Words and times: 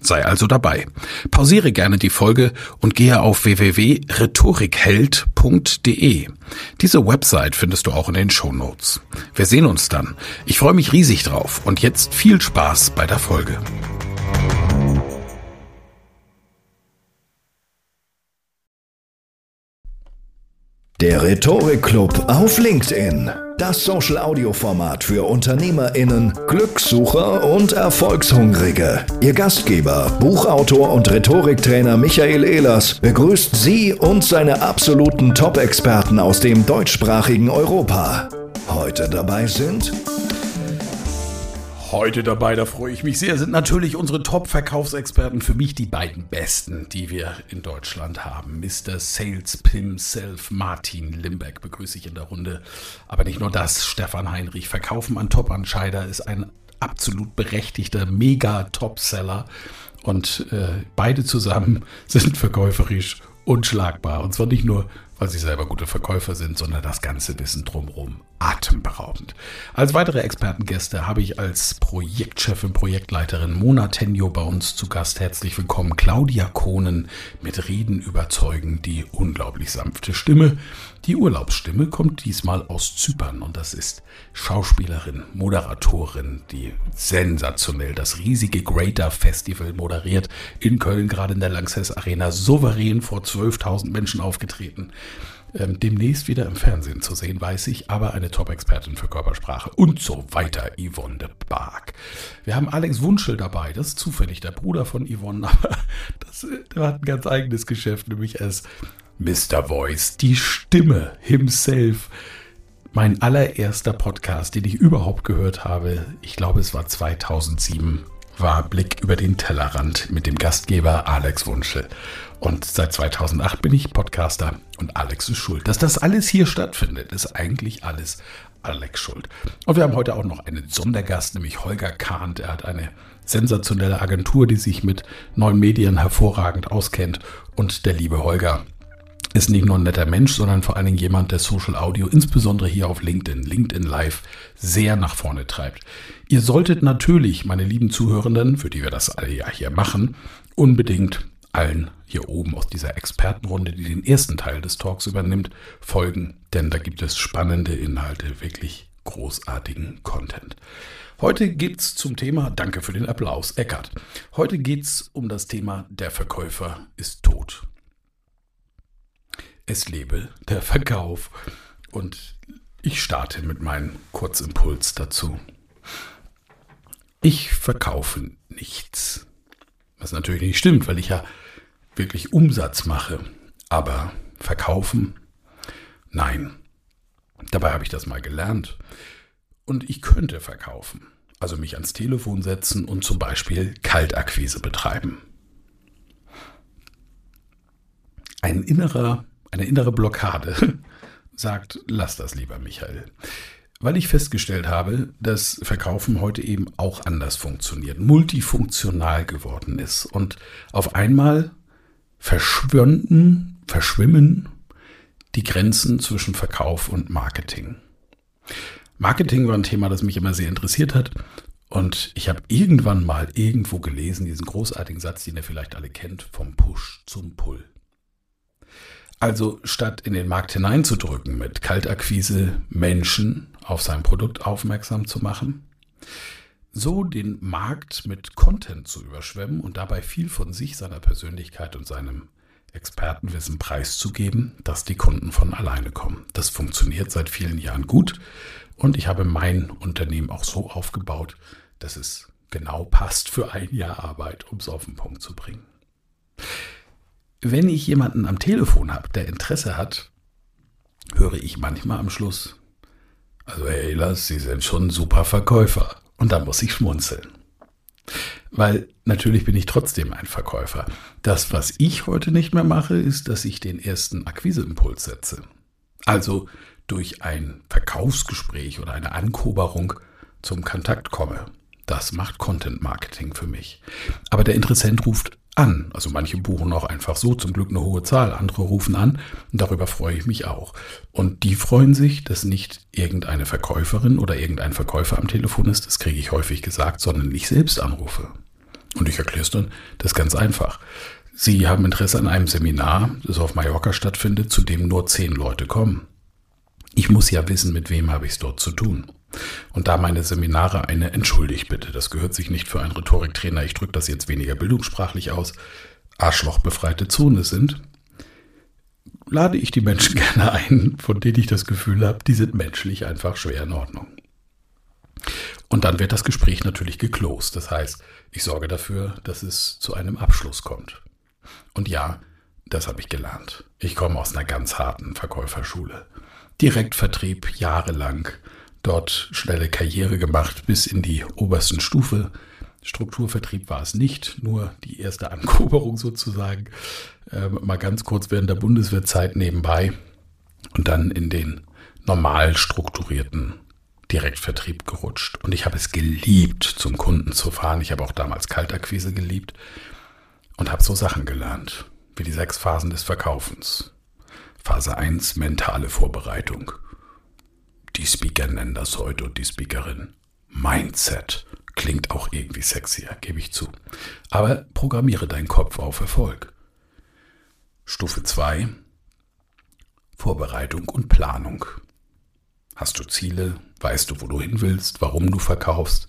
Sei 0.00 0.24
also 0.24 0.46
dabei. 0.46 0.86
Pausiere 1.30 1.72
gerne 1.72 1.98
die 1.98 2.10
Folge 2.10 2.52
und 2.78 2.94
gehe 2.94 3.20
auf 3.20 3.44
www.rhetorikheld.de. 3.44 6.28
Diese 6.80 7.06
Website 7.06 7.54
findest 7.54 7.86
du 7.86 7.92
auch 7.92 8.08
in 8.08 8.14
den 8.14 8.30
Show 8.30 8.52
Notes. 8.52 9.00
Wir 9.34 9.46
sehen 9.46 9.66
uns 9.66 9.88
dann. 9.88 10.16
Ich 10.46 10.58
freue 10.58 10.74
mich 10.74 10.92
riesig 10.92 11.22
drauf 11.22 11.60
und 11.64 11.80
jetzt 11.82 12.12
viel 12.14 12.40
Spaß 12.40 12.90
bei 12.90 13.06
der 13.06 13.18
Folge. 13.18 13.58
Der 21.00 21.22
Rhetorik-Club 21.22 22.26
auf 22.28 22.58
LinkedIn. 22.58 23.30
Das 23.60 23.84
Social-Audio-Format 23.84 25.04
für 25.04 25.28
UnternehmerInnen, 25.28 26.32
Glückssucher 26.48 27.44
und 27.44 27.74
Erfolgshungrige. 27.74 29.04
Ihr 29.20 29.34
Gastgeber, 29.34 30.10
Buchautor 30.18 30.90
und 30.90 31.10
Rhetoriktrainer 31.10 31.98
Michael 31.98 32.44
Ehlers 32.44 32.94
begrüßt 32.94 33.54
Sie 33.54 33.92
und 33.92 34.24
seine 34.24 34.62
absoluten 34.62 35.34
Top-Experten 35.34 36.18
aus 36.18 36.40
dem 36.40 36.64
deutschsprachigen 36.64 37.50
Europa. 37.50 38.30
Heute 38.66 39.10
dabei 39.10 39.46
sind 39.46 39.92
Heute 41.92 42.22
dabei, 42.22 42.54
da 42.54 42.66
freue 42.66 42.92
ich 42.92 43.02
mich 43.02 43.18
sehr, 43.18 43.36
sind 43.36 43.50
natürlich 43.50 43.96
unsere 43.96 44.22
Top-Verkaufsexperten, 44.22 45.40
für 45.40 45.54
mich 45.54 45.74
die 45.74 45.86
beiden 45.86 46.28
besten, 46.28 46.88
die 46.88 47.10
wir 47.10 47.34
in 47.48 47.62
Deutschland 47.62 48.24
haben. 48.24 48.60
Mr. 48.60 49.00
Sales 49.00 49.56
Pim 49.56 49.98
Self 49.98 50.52
Martin 50.52 51.12
Limbeck 51.12 51.60
begrüße 51.60 51.98
ich 51.98 52.06
in 52.06 52.14
der 52.14 52.22
Runde. 52.22 52.62
Aber 53.08 53.24
nicht 53.24 53.40
nur 53.40 53.50
das, 53.50 53.84
Stefan 53.84 54.30
Heinrich. 54.30 54.68
Verkaufen 54.68 55.18
an 55.18 55.30
Top-Anscheider 55.30 56.06
ist 56.06 56.20
ein 56.20 56.52
absolut 56.78 57.34
berechtigter 57.34 58.06
Mega-Top-Seller. 58.06 59.46
Und 60.04 60.46
äh, 60.52 60.84
beide 60.94 61.24
zusammen 61.24 61.84
sind 62.06 62.36
verkäuferisch 62.36 63.16
unschlagbar. 63.44 64.22
Und 64.22 64.32
zwar 64.32 64.46
nicht 64.46 64.64
nur, 64.64 64.88
weil 65.20 65.28
sie 65.28 65.38
selber 65.38 65.66
gute 65.66 65.86
Verkäufer 65.86 66.34
sind, 66.34 66.58
sondern 66.58 66.82
das 66.82 67.02
ganze 67.02 67.38
Wissen 67.38 67.64
drumherum 67.64 68.22
atemberaubend. 68.38 69.34
Als 69.74 69.92
weitere 69.92 70.20
Expertengäste 70.20 71.06
habe 71.06 71.20
ich 71.20 71.38
als 71.38 71.74
Projektchefin, 71.74 72.72
Projektleiterin 72.72 73.52
Mona 73.52 73.88
Tenjo 73.88 74.30
bei 74.30 74.40
uns 74.40 74.74
zu 74.76 74.88
Gast. 74.88 75.20
Herzlich 75.20 75.58
willkommen 75.58 75.94
Claudia 75.94 76.46
Kohnen 76.46 77.10
mit 77.42 77.68
Reden 77.68 78.00
überzeugen, 78.00 78.80
die 78.80 79.04
unglaublich 79.12 79.70
sanfte 79.70 80.14
Stimme. 80.14 80.56
Die 81.06 81.16
Urlaubsstimme 81.16 81.86
kommt 81.86 82.26
diesmal 82.26 82.66
aus 82.68 82.94
Zypern 82.94 83.40
und 83.40 83.56
das 83.56 83.72
ist 83.72 84.02
Schauspielerin, 84.34 85.22
Moderatorin, 85.32 86.42
die 86.50 86.74
sensationell 86.94 87.94
das 87.94 88.18
riesige 88.18 88.62
Greater 88.62 89.10
Festival 89.10 89.72
moderiert. 89.72 90.28
In 90.58 90.78
Köln 90.78 91.08
gerade 91.08 91.32
in 91.32 91.40
der 91.40 91.48
Lanxess 91.48 91.90
Arena 91.90 92.30
souverän 92.30 93.00
vor 93.00 93.20
12.000 93.20 93.90
Menschen 93.90 94.20
aufgetreten 94.20 94.92
ähm, 95.54 95.80
demnächst 95.80 96.28
wieder 96.28 96.46
im 96.46 96.56
Fernsehen 96.56 97.02
zu 97.02 97.14
sehen, 97.14 97.40
weiß 97.40 97.66
ich, 97.68 97.90
aber 97.90 98.14
eine 98.14 98.30
Top-Expertin 98.30 98.96
für 98.96 99.08
Körpersprache 99.08 99.70
und 99.70 100.00
so 100.00 100.24
weiter, 100.30 100.70
Yvonne 100.78 101.18
de 101.18 101.28
Barg. 101.48 101.92
Wir 102.44 102.54
haben 102.54 102.68
Alex 102.68 103.00
Wunschel 103.02 103.36
dabei, 103.36 103.72
das 103.72 103.88
ist 103.88 103.98
zufällig 103.98 104.40
der 104.40 104.52
Bruder 104.52 104.84
von 104.84 105.06
Yvonne, 105.06 105.48
aber 105.52 105.76
das, 106.20 106.46
der 106.74 106.82
hat 106.82 106.94
ein 106.96 107.04
ganz 107.04 107.26
eigenes 107.26 107.66
Geschäft, 107.66 108.08
nämlich 108.08 108.40
als 108.40 108.62
Mr. 109.22 109.68
Voice, 109.68 110.16
die 110.16 110.34
Stimme 110.34 111.12
himself. 111.20 112.08
Mein 112.94 113.20
allererster 113.20 113.92
Podcast, 113.92 114.54
den 114.54 114.64
ich 114.64 114.76
überhaupt 114.76 115.24
gehört 115.24 115.62
habe, 115.62 116.06
ich 116.22 116.36
glaube 116.36 116.60
es 116.60 116.72
war 116.72 116.86
2007, 116.86 118.06
war 118.38 118.62
Blick 118.62 119.02
über 119.02 119.16
den 119.16 119.36
Tellerrand 119.36 120.10
mit 120.10 120.26
dem 120.26 120.36
Gastgeber 120.36 121.06
Alex 121.06 121.46
Wunschel. 121.46 121.86
Und 122.40 122.64
seit 122.64 122.94
2008 122.94 123.60
bin 123.60 123.74
ich 123.74 123.92
Podcaster 123.92 124.54
und 124.78 124.96
Alex 124.96 125.28
ist 125.28 125.36
schuld. 125.36 125.68
Dass 125.68 125.76
das 125.76 125.98
alles 125.98 126.26
hier 126.26 126.46
stattfindet, 126.46 127.12
ist 127.12 127.36
eigentlich 127.36 127.84
alles 127.84 128.22
Alex 128.62 129.00
schuld. 129.00 129.28
Und 129.66 129.76
wir 129.76 129.82
haben 129.82 129.96
heute 129.96 130.14
auch 130.14 130.24
noch 130.24 130.46
einen 130.46 130.70
Sondergast, 130.70 131.34
nämlich 131.34 131.62
Holger 131.62 131.92
Kahnt. 131.92 132.40
Er 132.40 132.54
hat 132.54 132.64
eine 132.64 132.88
sensationelle 133.26 134.00
Agentur, 134.00 134.46
die 134.46 134.56
sich 134.56 134.82
mit 134.82 135.02
neuen 135.36 135.58
Medien 135.58 135.98
hervorragend 135.98 136.72
auskennt. 136.72 137.18
Und 137.54 137.84
der 137.84 137.92
liebe 137.92 138.24
Holger 138.24 138.64
ist 139.32 139.48
nicht 139.48 139.64
nur 139.64 139.78
ein 139.78 139.84
netter 139.84 140.06
Mensch, 140.06 140.32
sondern 140.32 140.62
vor 140.62 140.76
allen 140.76 140.86
Dingen 140.86 140.98
jemand, 140.98 141.30
der 141.30 141.38
Social 141.38 141.76
Audio, 141.76 142.08
insbesondere 142.08 142.68
hier 142.68 142.88
auf 142.88 143.02
LinkedIn, 143.02 143.44
LinkedIn 143.44 143.84
Live, 143.84 144.22
sehr 144.56 144.96
nach 144.96 145.14
vorne 145.14 145.46
treibt. 145.46 145.84
Ihr 146.28 146.40
solltet 146.40 146.82
natürlich, 146.82 147.44
meine 147.44 147.64
lieben 147.64 147.90
Zuhörenden, 147.90 148.56
für 148.56 148.70
die 148.70 148.82
wir 148.82 148.90
das 148.90 149.10
alle 149.10 149.32
ja 149.32 149.48
hier 149.48 149.70
machen, 149.70 150.16
unbedingt 150.56 151.26
allen 151.52 151.90
hier 152.06 152.28
oben 152.28 152.56
aus 152.56 152.66
dieser 152.66 152.96
Expertenrunde, 152.96 153.72
die 153.72 153.84
den 153.84 154.04
ersten 154.04 154.36
Teil 154.36 154.60
des 154.60 154.78
Talks 154.78 155.06
übernimmt, 155.06 155.50
folgen, 155.80 156.36
denn 156.52 156.70
da 156.70 156.78
gibt 156.78 157.02
es 157.02 157.16
spannende 157.16 157.74
Inhalte, 157.74 158.40
wirklich 158.40 158.90
großartigen 159.04 160.00
Content. 160.02 160.56
Heute 161.20 161.50
geht 161.50 161.80
es 161.80 161.94
zum 161.94 162.16
Thema, 162.16 162.50
danke 162.50 162.82
für 162.82 162.92
den 162.92 163.06
Applaus, 163.06 163.52
Eckart. 163.52 163.90
Heute 164.36 164.58
geht 164.58 164.84
es 164.84 165.10
um 165.12 165.28
das 165.28 165.46
Thema, 165.46 165.86
der 165.90 166.10
Verkäufer 166.10 166.86
ist 166.96 167.22
tot. 167.22 167.62
Es 169.70 169.88
lebe 169.88 170.30
der 170.48 170.62
Verkauf. 170.62 171.30
Und 171.92 172.34
ich 172.82 173.00
starte 173.00 173.40
mit 173.42 173.62
meinem 173.62 173.94
Kurzimpuls 174.10 174.94
dazu. 174.94 175.38
Ich 177.22 177.52
verkaufe 177.52 178.32
nichts. 178.48 179.28
Was 179.96 180.10
natürlich 180.10 180.42
nicht 180.42 180.58
stimmt, 180.58 180.88
weil 180.88 180.98
ich 180.98 181.10
ja 181.10 181.22
wirklich 181.94 182.32
Umsatz 182.32 182.84
mache. 182.84 183.20
Aber 183.68 184.12
verkaufen? 184.40 185.14
Nein. 186.10 186.56
Dabei 187.52 187.70
habe 187.70 187.84
ich 187.84 187.90
das 187.90 188.06
mal 188.06 188.20
gelernt. 188.20 188.76
Und 189.66 189.88
ich 189.88 190.02
könnte 190.02 190.40
verkaufen. 190.40 191.06
Also 191.38 191.56
mich 191.56 191.74
ans 191.74 191.92
Telefon 191.92 192.42
setzen 192.42 192.86
und 192.86 193.04
zum 193.04 193.20
Beispiel 193.20 193.74
Kaltakquise 193.84 194.58
betreiben. 194.58 195.22
Ein 198.42 198.64
innerer, 198.64 199.26
eine 199.50 199.64
innere 199.64 199.92
Blockade 199.92 200.78
sagt, 201.36 201.80
lass 201.88 202.16
das 202.16 202.34
lieber, 202.34 202.58
Michael. 202.58 203.06
Weil 203.80 203.96
ich 203.96 204.08
festgestellt 204.08 204.68
habe, 204.68 205.14
dass 205.20 205.58
Verkaufen 205.62 206.20
heute 206.20 206.42
eben 206.42 206.66
auch 206.76 207.06
anders 207.06 207.36
funktioniert, 207.36 207.98
multifunktional 207.98 209.24
geworden 209.24 209.78
ist 209.78 210.04
und 210.04 210.36
auf 210.72 210.94
einmal 210.94 211.50
verschwönden, 212.18 213.62
verschwimmen 213.66 214.50
die 215.34 215.44
Grenzen 215.44 215.98
zwischen 216.00 216.34
Verkauf 216.34 216.88
und 216.88 217.08
Marketing. 217.08 217.76
Marketing 218.98 219.48
war 219.48 219.54
ein 219.54 219.62
Thema, 219.62 219.88
das 219.88 220.02
mich 220.02 220.16
immer 220.16 220.34
sehr 220.34 220.48
interessiert 220.48 220.94
hat. 220.94 221.10
Und 221.70 222.10
ich 222.14 222.28
habe 222.28 222.42
irgendwann 222.48 223.06
mal 223.06 223.28
irgendwo 223.34 223.78
gelesen, 223.78 224.26
diesen 224.26 224.44
großartigen 224.44 225.00
Satz, 225.00 225.24
den 225.24 225.36
ihr 225.36 225.44
vielleicht 225.44 225.76
alle 225.76 225.88
kennt, 225.88 226.22
vom 226.32 226.56
Push 226.56 227.02
zum 227.06 227.36
Pull. 227.36 227.64
Also 229.20 229.60
statt 229.64 230.00
in 230.00 230.14
den 230.14 230.28
Markt 230.28 230.52
hineinzudrücken 230.52 231.36
mit 231.36 231.60
Kaltakquise 231.60 232.62
Menschen 232.70 233.48
auf 233.62 233.82
sein 233.82 234.02
Produkt 234.02 234.46
aufmerksam 234.46 235.06
zu 235.06 235.18
machen, 235.18 235.68
so 236.72 237.04
den 237.04 237.36
Markt 237.42 238.06
mit 238.06 238.34
Content 238.34 238.88
zu 238.88 239.04
überschwemmen 239.04 239.60
und 239.60 239.76
dabei 239.76 240.00
viel 240.00 240.30
von 240.30 240.54
sich, 240.54 240.78
seiner 240.78 241.00
Persönlichkeit 241.00 241.76
und 241.76 241.86
seinem 241.86 242.28
Expertenwissen 242.72 243.58
preiszugeben, 243.58 244.54
dass 244.64 244.84
die 244.84 244.94
Kunden 244.94 245.32
von 245.32 245.52
alleine 245.52 245.90
kommen. 245.90 246.24
Das 246.32 246.48
funktioniert 246.48 247.10
seit 247.10 247.28
vielen 247.28 247.58
Jahren 247.58 247.86
gut 247.86 248.18
und 248.76 248.96
ich 248.96 249.06
habe 249.06 249.24
mein 249.24 249.68
Unternehmen 249.68 250.30
auch 250.30 250.44
so 250.44 250.70
aufgebaut, 250.70 251.36
dass 251.78 251.96
es 251.96 252.32
genau 252.48 252.86
passt 252.86 253.28
für 253.28 253.52
ein 253.52 253.68
Jahr 253.70 254.02
Arbeit, 254.02 254.50
um 254.50 254.58
es 254.58 254.68
auf 254.70 254.86
den 254.86 254.94
Punkt 254.94 255.20
zu 255.20 255.34
bringen. 255.34 255.66
Wenn 257.42 257.68
ich 257.68 257.86
jemanden 257.86 258.26
am 258.26 258.38
Telefon 258.38 258.92
habe, 258.92 259.08
der 259.10 259.26
Interesse 259.26 259.76
hat, 259.76 260.10
höre 261.14 261.34
ich 261.34 261.56
manchmal 261.56 261.98
am 261.98 262.10
Schluss, 262.10 262.60
also 263.46 263.66
Herr 263.66 263.82
Ehlers, 263.82 264.26
Sie 264.26 264.38
sind 264.38 264.62
schon 264.62 264.86
ein 264.86 264.90
super 264.90 265.24
Verkäufer. 265.24 265.96
Und 266.18 266.32
dann 266.32 266.44
muss 266.44 266.62
ich 266.62 266.72
schmunzeln. 266.72 267.26
Weil 268.50 268.88
natürlich 269.04 269.44
bin 269.44 269.56
ich 269.56 269.66
trotzdem 269.66 270.12
ein 270.12 270.26
Verkäufer. 270.26 270.84
Das, 271.22 271.52
was 271.52 271.74
ich 271.78 272.06
heute 272.06 272.30
nicht 272.30 272.52
mehr 272.52 272.64
mache, 272.64 272.96
ist, 272.96 273.28
dass 273.28 273.44
ich 273.44 273.58
den 273.58 273.78
ersten 273.78 274.26
Akquiseimpuls 274.26 275.04
setze. 275.04 275.42
Also 276.04 276.46
durch 276.86 277.22
ein 277.22 277.62
Verkaufsgespräch 277.70 278.80
oder 278.80 278.92
eine 278.92 279.12
Ankoberung 279.12 279.94
zum 280.42 280.62
Kontakt 280.62 281.10
komme. 281.10 281.46
Das 281.86 282.12
macht 282.12 282.38
Content 282.38 282.82
Marketing 282.82 283.34
für 283.34 283.46
mich. 283.46 283.80
Aber 284.28 284.44
der 284.44 284.54
Interessent 284.54 285.06
ruft 285.06 285.38
an. 285.56 285.90
Also 285.92 286.10
manche 286.10 286.36
buchen 286.36 286.72
auch 286.72 286.84
einfach 286.84 287.16
so, 287.16 287.34
zum 287.34 287.52
Glück 287.52 287.70
eine 287.70 287.80
hohe 287.80 288.02
Zahl. 288.02 288.32
Andere 288.32 288.62
rufen 288.62 288.96
an 288.96 289.18
darüber 289.52 289.86
freue 289.86 290.16
ich 290.16 290.26
mich 290.26 290.46
auch. 290.46 290.72
Und 291.12 291.42
die 291.44 291.54
freuen 291.54 291.94
sich, 291.94 292.24
dass 292.24 292.44
nicht 292.44 292.80
irgendeine 292.92 293.46
Verkäuferin 293.46 294.18
oder 294.18 294.36
irgendein 294.36 294.72
Verkäufer 294.72 295.18
am 295.18 295.28
Telefon 295.28 295.66
ist, 295.66 295.86
das 295.86 295.98
kriege 295.98 296.18
ich 296.18 296.32
häufig 296.32 296.62
gesagt, 296.62 297.00
sondern 297.00 297.34
ich 297.34 297.48
selbst 297.48 297.80
anrufe. 297.80 298.28
Und 298.96 299.08
ich 299.08 299.18
erkläre 299.18 299.42
es 299.42 299.50
dann, 299.50 299.70
das 299.98 300.12
ist 300.12 300.16
ganz 300.16 300.34
einfach. 300.34 300.80
Sie 301.34 301.68
haben 301.68 301.84
Interesse 301.84 302.18
an 302.18 302.26
einem 302.26 302.46
Seminar, 302.46 303.10
das 303.22 303.38
auf 303.38 303.54
Mallorca 303.54 303.92
stattfindet, 303.92 304.52
zu 304.52 304.62
dem 304.62 304.88
nur 304.88 305.06
zehn 305.06 305.32
Leute 305.32 305.66
kommen. 305.66 306.06
Ich 306.94 307.08
muss 307.08 307.30
ja 307.30 307.48
wissen, 307.48 307.72
mit 307.72 307.88
wem 307.88 308.10
habe 308.10 308.26
ich 308.26 308.32
es 308.32 308.38
dort 308.38 308.60
zu 308.60 308.72
tun. 308.72 309.06
Und 309.72 309.88
da 309.88 309.96
meine 309.96 310.22
Seminare 310.22 310.88
eine 310.88 311.12
Entschuldigt 311.12 311.68
bitte, 311.68 311.92
das 311.92 312.10
gehört 312.10 312.34
sich 312.34 312.50
nicht 312.50 312.68
für 312.68 312.80
einen 312.80 312.92
Rhetoriktrainer, 312.92 313.64
ich 313.64 313.74
drücke 313.74 313.92
das 313.92 314.08
jetzt 314.08 314.28
weniger 314.28 314.54
bildungssprachlich 314.54 315.30
aus, 315.30 315.52
arschlochbefreite 316.18 317.08
Zone 317.08 317.44
sind, 317.44 317.80
lade 319.28 319.56
ich 319.56 319.70
die 319.70 319.80
Menschen 319.80 320.14
gerne 320.34 320.52
ein, 320.52 320.96
von 321.00 321.20
denen 321.20 321.38
ich 321.38 321.46
das 321.46 321.64
Gefühl 321.64 322.06
habe, 322.06 322.18
die 322.26 322.34
sind 322.34 322.54
menschlich 322.54 323.06
einfach 323.06 323.36
schwer 323.36 323.62
in 323.62 323.72
Ordnung. 323.72 324.08
Und 325.68 325.84
dann 325.84 325.98
wird 326.00 326.12
das 326.12 326.24
Gespräch 326.24 326.64
natürlich 326.64 326.98
geklost. 326.98 327.54
Das 327.54 327.70
heißt, 327.70 328.02
ich 328.32 328.42
sorge 328.42 328.66
dafür, 328.66 329.14
dass 329.22 329.42
es 329.42 329.78
zu 329.78 329.94
einem 329.94 330.16
Abschluss 330.16 330.62
kommt. 330.62 331.02
Und 331.74 331.88
ja, 331.88 332.20
das 332.66 332.88
habe 332.88 333.00
ich 333.00 333.08
gelernt. 333.08 333.64
Ich 333.78 333.94
komme 333.94 334.18
aus 334.18 334.34
einer 334.34 334.44
ganz 334.44 334.78
harten 334.78 335.14
Verkäuferschule. 335.14 336.06
Direktvertrieb 336.60 337.56
jahrelang 337.56 338.28
dort 338.82 339.28
schnelle 339.32 339.68
Karriere 339.68 340.18
gemacht 340.18 340.66
bis 340.66 340.86
in 340.86 341.02
die 341.02 341.24
obersten 341.36 341.80
Stufe. 341.80 342.30
Strukturvertrieb 342.82 343.68
war 343.68 343.82
es 343.82 343.94
nicht, 343.94 344.42
nur 344.42 344.74
die 344.84 345.00
erste 345.00 345.30
Ankuberung 345.32 345.96
sozusagen. 345.96 346.66
Ähm, 347.30 347.58
mal 347.62 347.76
ganz 347.76 348.04
kurz 348.04 348.30
während 348.30 348.48
der 348.48 348.54
Bundeswehrzeit 348.54 349.36
nebenbei 349.36 349.92
und 350.76 350.88
dann 350.88 351.10
in 351.10 351.30
den 351.30 351.62
normal 352.06 352.56
strukturierten 352.56 353.54
Direktvertrieb 354.10 354.86
gerutscht. 354.86 355.38
Und 355.42 355.54
ich 355.54 355.66
habe 355.66 355.76
es 355.76 355.92
geliebt, 355.92 356.64
zum 356.64 356.96
Kunden 356.96 357.32
zu 357.32 357.50
fahren. 357.50 357.80
Ich 357.80 357.92
habe 357.92 358.02
auch 358.02 358.12
damals 358.12 358.48
Kaltakquise 358.48 359.12
geliebt 359.12 359.54
und 360.56 360.72
habe 360.72 360.82
so 360.82 360.94
Sachen 360.94 361.24
gelernt, 361.24 361.84
wie 362.16 362.24
die 362.24 362.32
sechs 362.32 362.58
Phasen 362.58 362.90
des 362.90 363.02
Verkaufens. 363.02 363.92
Phase 364.62 364.96
1, 364.96 365.36
mentale 365.36 365.88
Vorbereitung. 365.88 366.72
Die 367.96 368.06
Speaker 368.06 368.46
nennen 368.46 368.74
das 368.74 368.98
heute 368.98 369.24
und 369.24 369.38
die 369.38 369.44
Speakerin. 369.44 370.14
Mindset 370.48 371.46
klingt 371.74 372.10
auch 372.10 372.28
irgendwie 372.32 372.62
sexier, 372.62 373.16
gebe 373.20 373.38
ich 373.38 373.52
zu. 373.52 373.68
Aber 374.30 374.66
programmiere 374.74 375.26
deinen 375.26 375.48
Kopf 375.48 375.78
auf 375.78 376.00
Erfolg. 376.00 376.52
Stufe 377.84 378.22
2. 378.22 378.68
Vorbereitung 380.16 380.88
und 380.88 381.08
Planung. 381.08 381.64
Hast 382.76 382.98
du 382.98 383.04
Ziele? 383.04 383.60
Weißt 383.80 384.10
du, 384.10 384.20
wo 384.20 384.26
du 384.26 384.40
hin 384.40 384.60
willst? 384.60 385.00
Warum 385.00 385.30
du 385.30 385.38
verkaufst? 385.38 386.08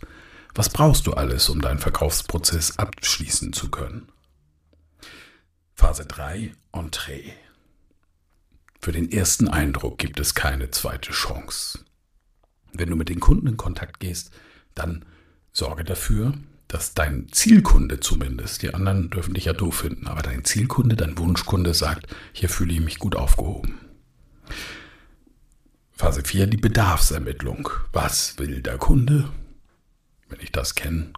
Was 0.54 0.70
brauchst 0.70 1.08
du 1.08 1.14
alles, 1.14 1.50
um 1.50 1.62
deinen 1.62 1.80
Verkaufsprozess 1.80 2.78
abschließen 2.78 3.54
zu 3.54 3.72
können? 3.72 4.12
Phase 5.74 6.06
3. 6.06 6.54
Entree. 6.74 7.34
Für 8.82 8.92
den 8.92 9.12
ersten 9.12 9.48
Eindruck 9.48 10.00
gibt 10.00 10.20
es 10.20 10.34
keine 10.34 10.72
zweite 10.72 11.12
Chance. 11.12 11.86
Wenn 12.74 12.90
du 12.90 12.96
mit 12.96 13.10
den 13.10 13.20
Kunden 13.20 13.46
in 13.46 13.58
Kontakt 13.58 14.00
gehst, 14.00 14.32
dann 14.74 15.06
sorge 15.52 15.84
dafür, 15.84 16.34
dass 16.68 16.96
dein 16.96 17.28
Zielkunde 17.32 18.00
zumindest, 18.00 18.64
die 18.64 18.74
anderen 18.74 19.12
dürfen 19.12 19.36
dich 19.36 19.46
ja 19.46 19.54
doof 19.54 19.76
finden, 19.76 20.08
aber 20.08 20.24
dein 20.24 20.46
Zielkunde, 20.46 20.96
dein 20.96 21.18
Wunschkunde 21.18 21.76
sagt, 21.76 22.08
hier 22.34 22.50
fühle 22.50 22.74
ich 22.74 22.80
mich 22.80 22.98
gut 22.98 23.16
aufgehoben. 23.16 23.78
Phase 25.92 26.24
4, 26.24 26.48
die 26.48 26.58
Bedarfsermittlung. 26.58 27.70
Was 27.94 28.40
will 28.40 28.64
der 28.64 28.80
Kunde? 28.80 29.30
Wenn 30.28 30.40
ich 30.40 30.52
das 30.52 30.74
kenne, 30.74 31.14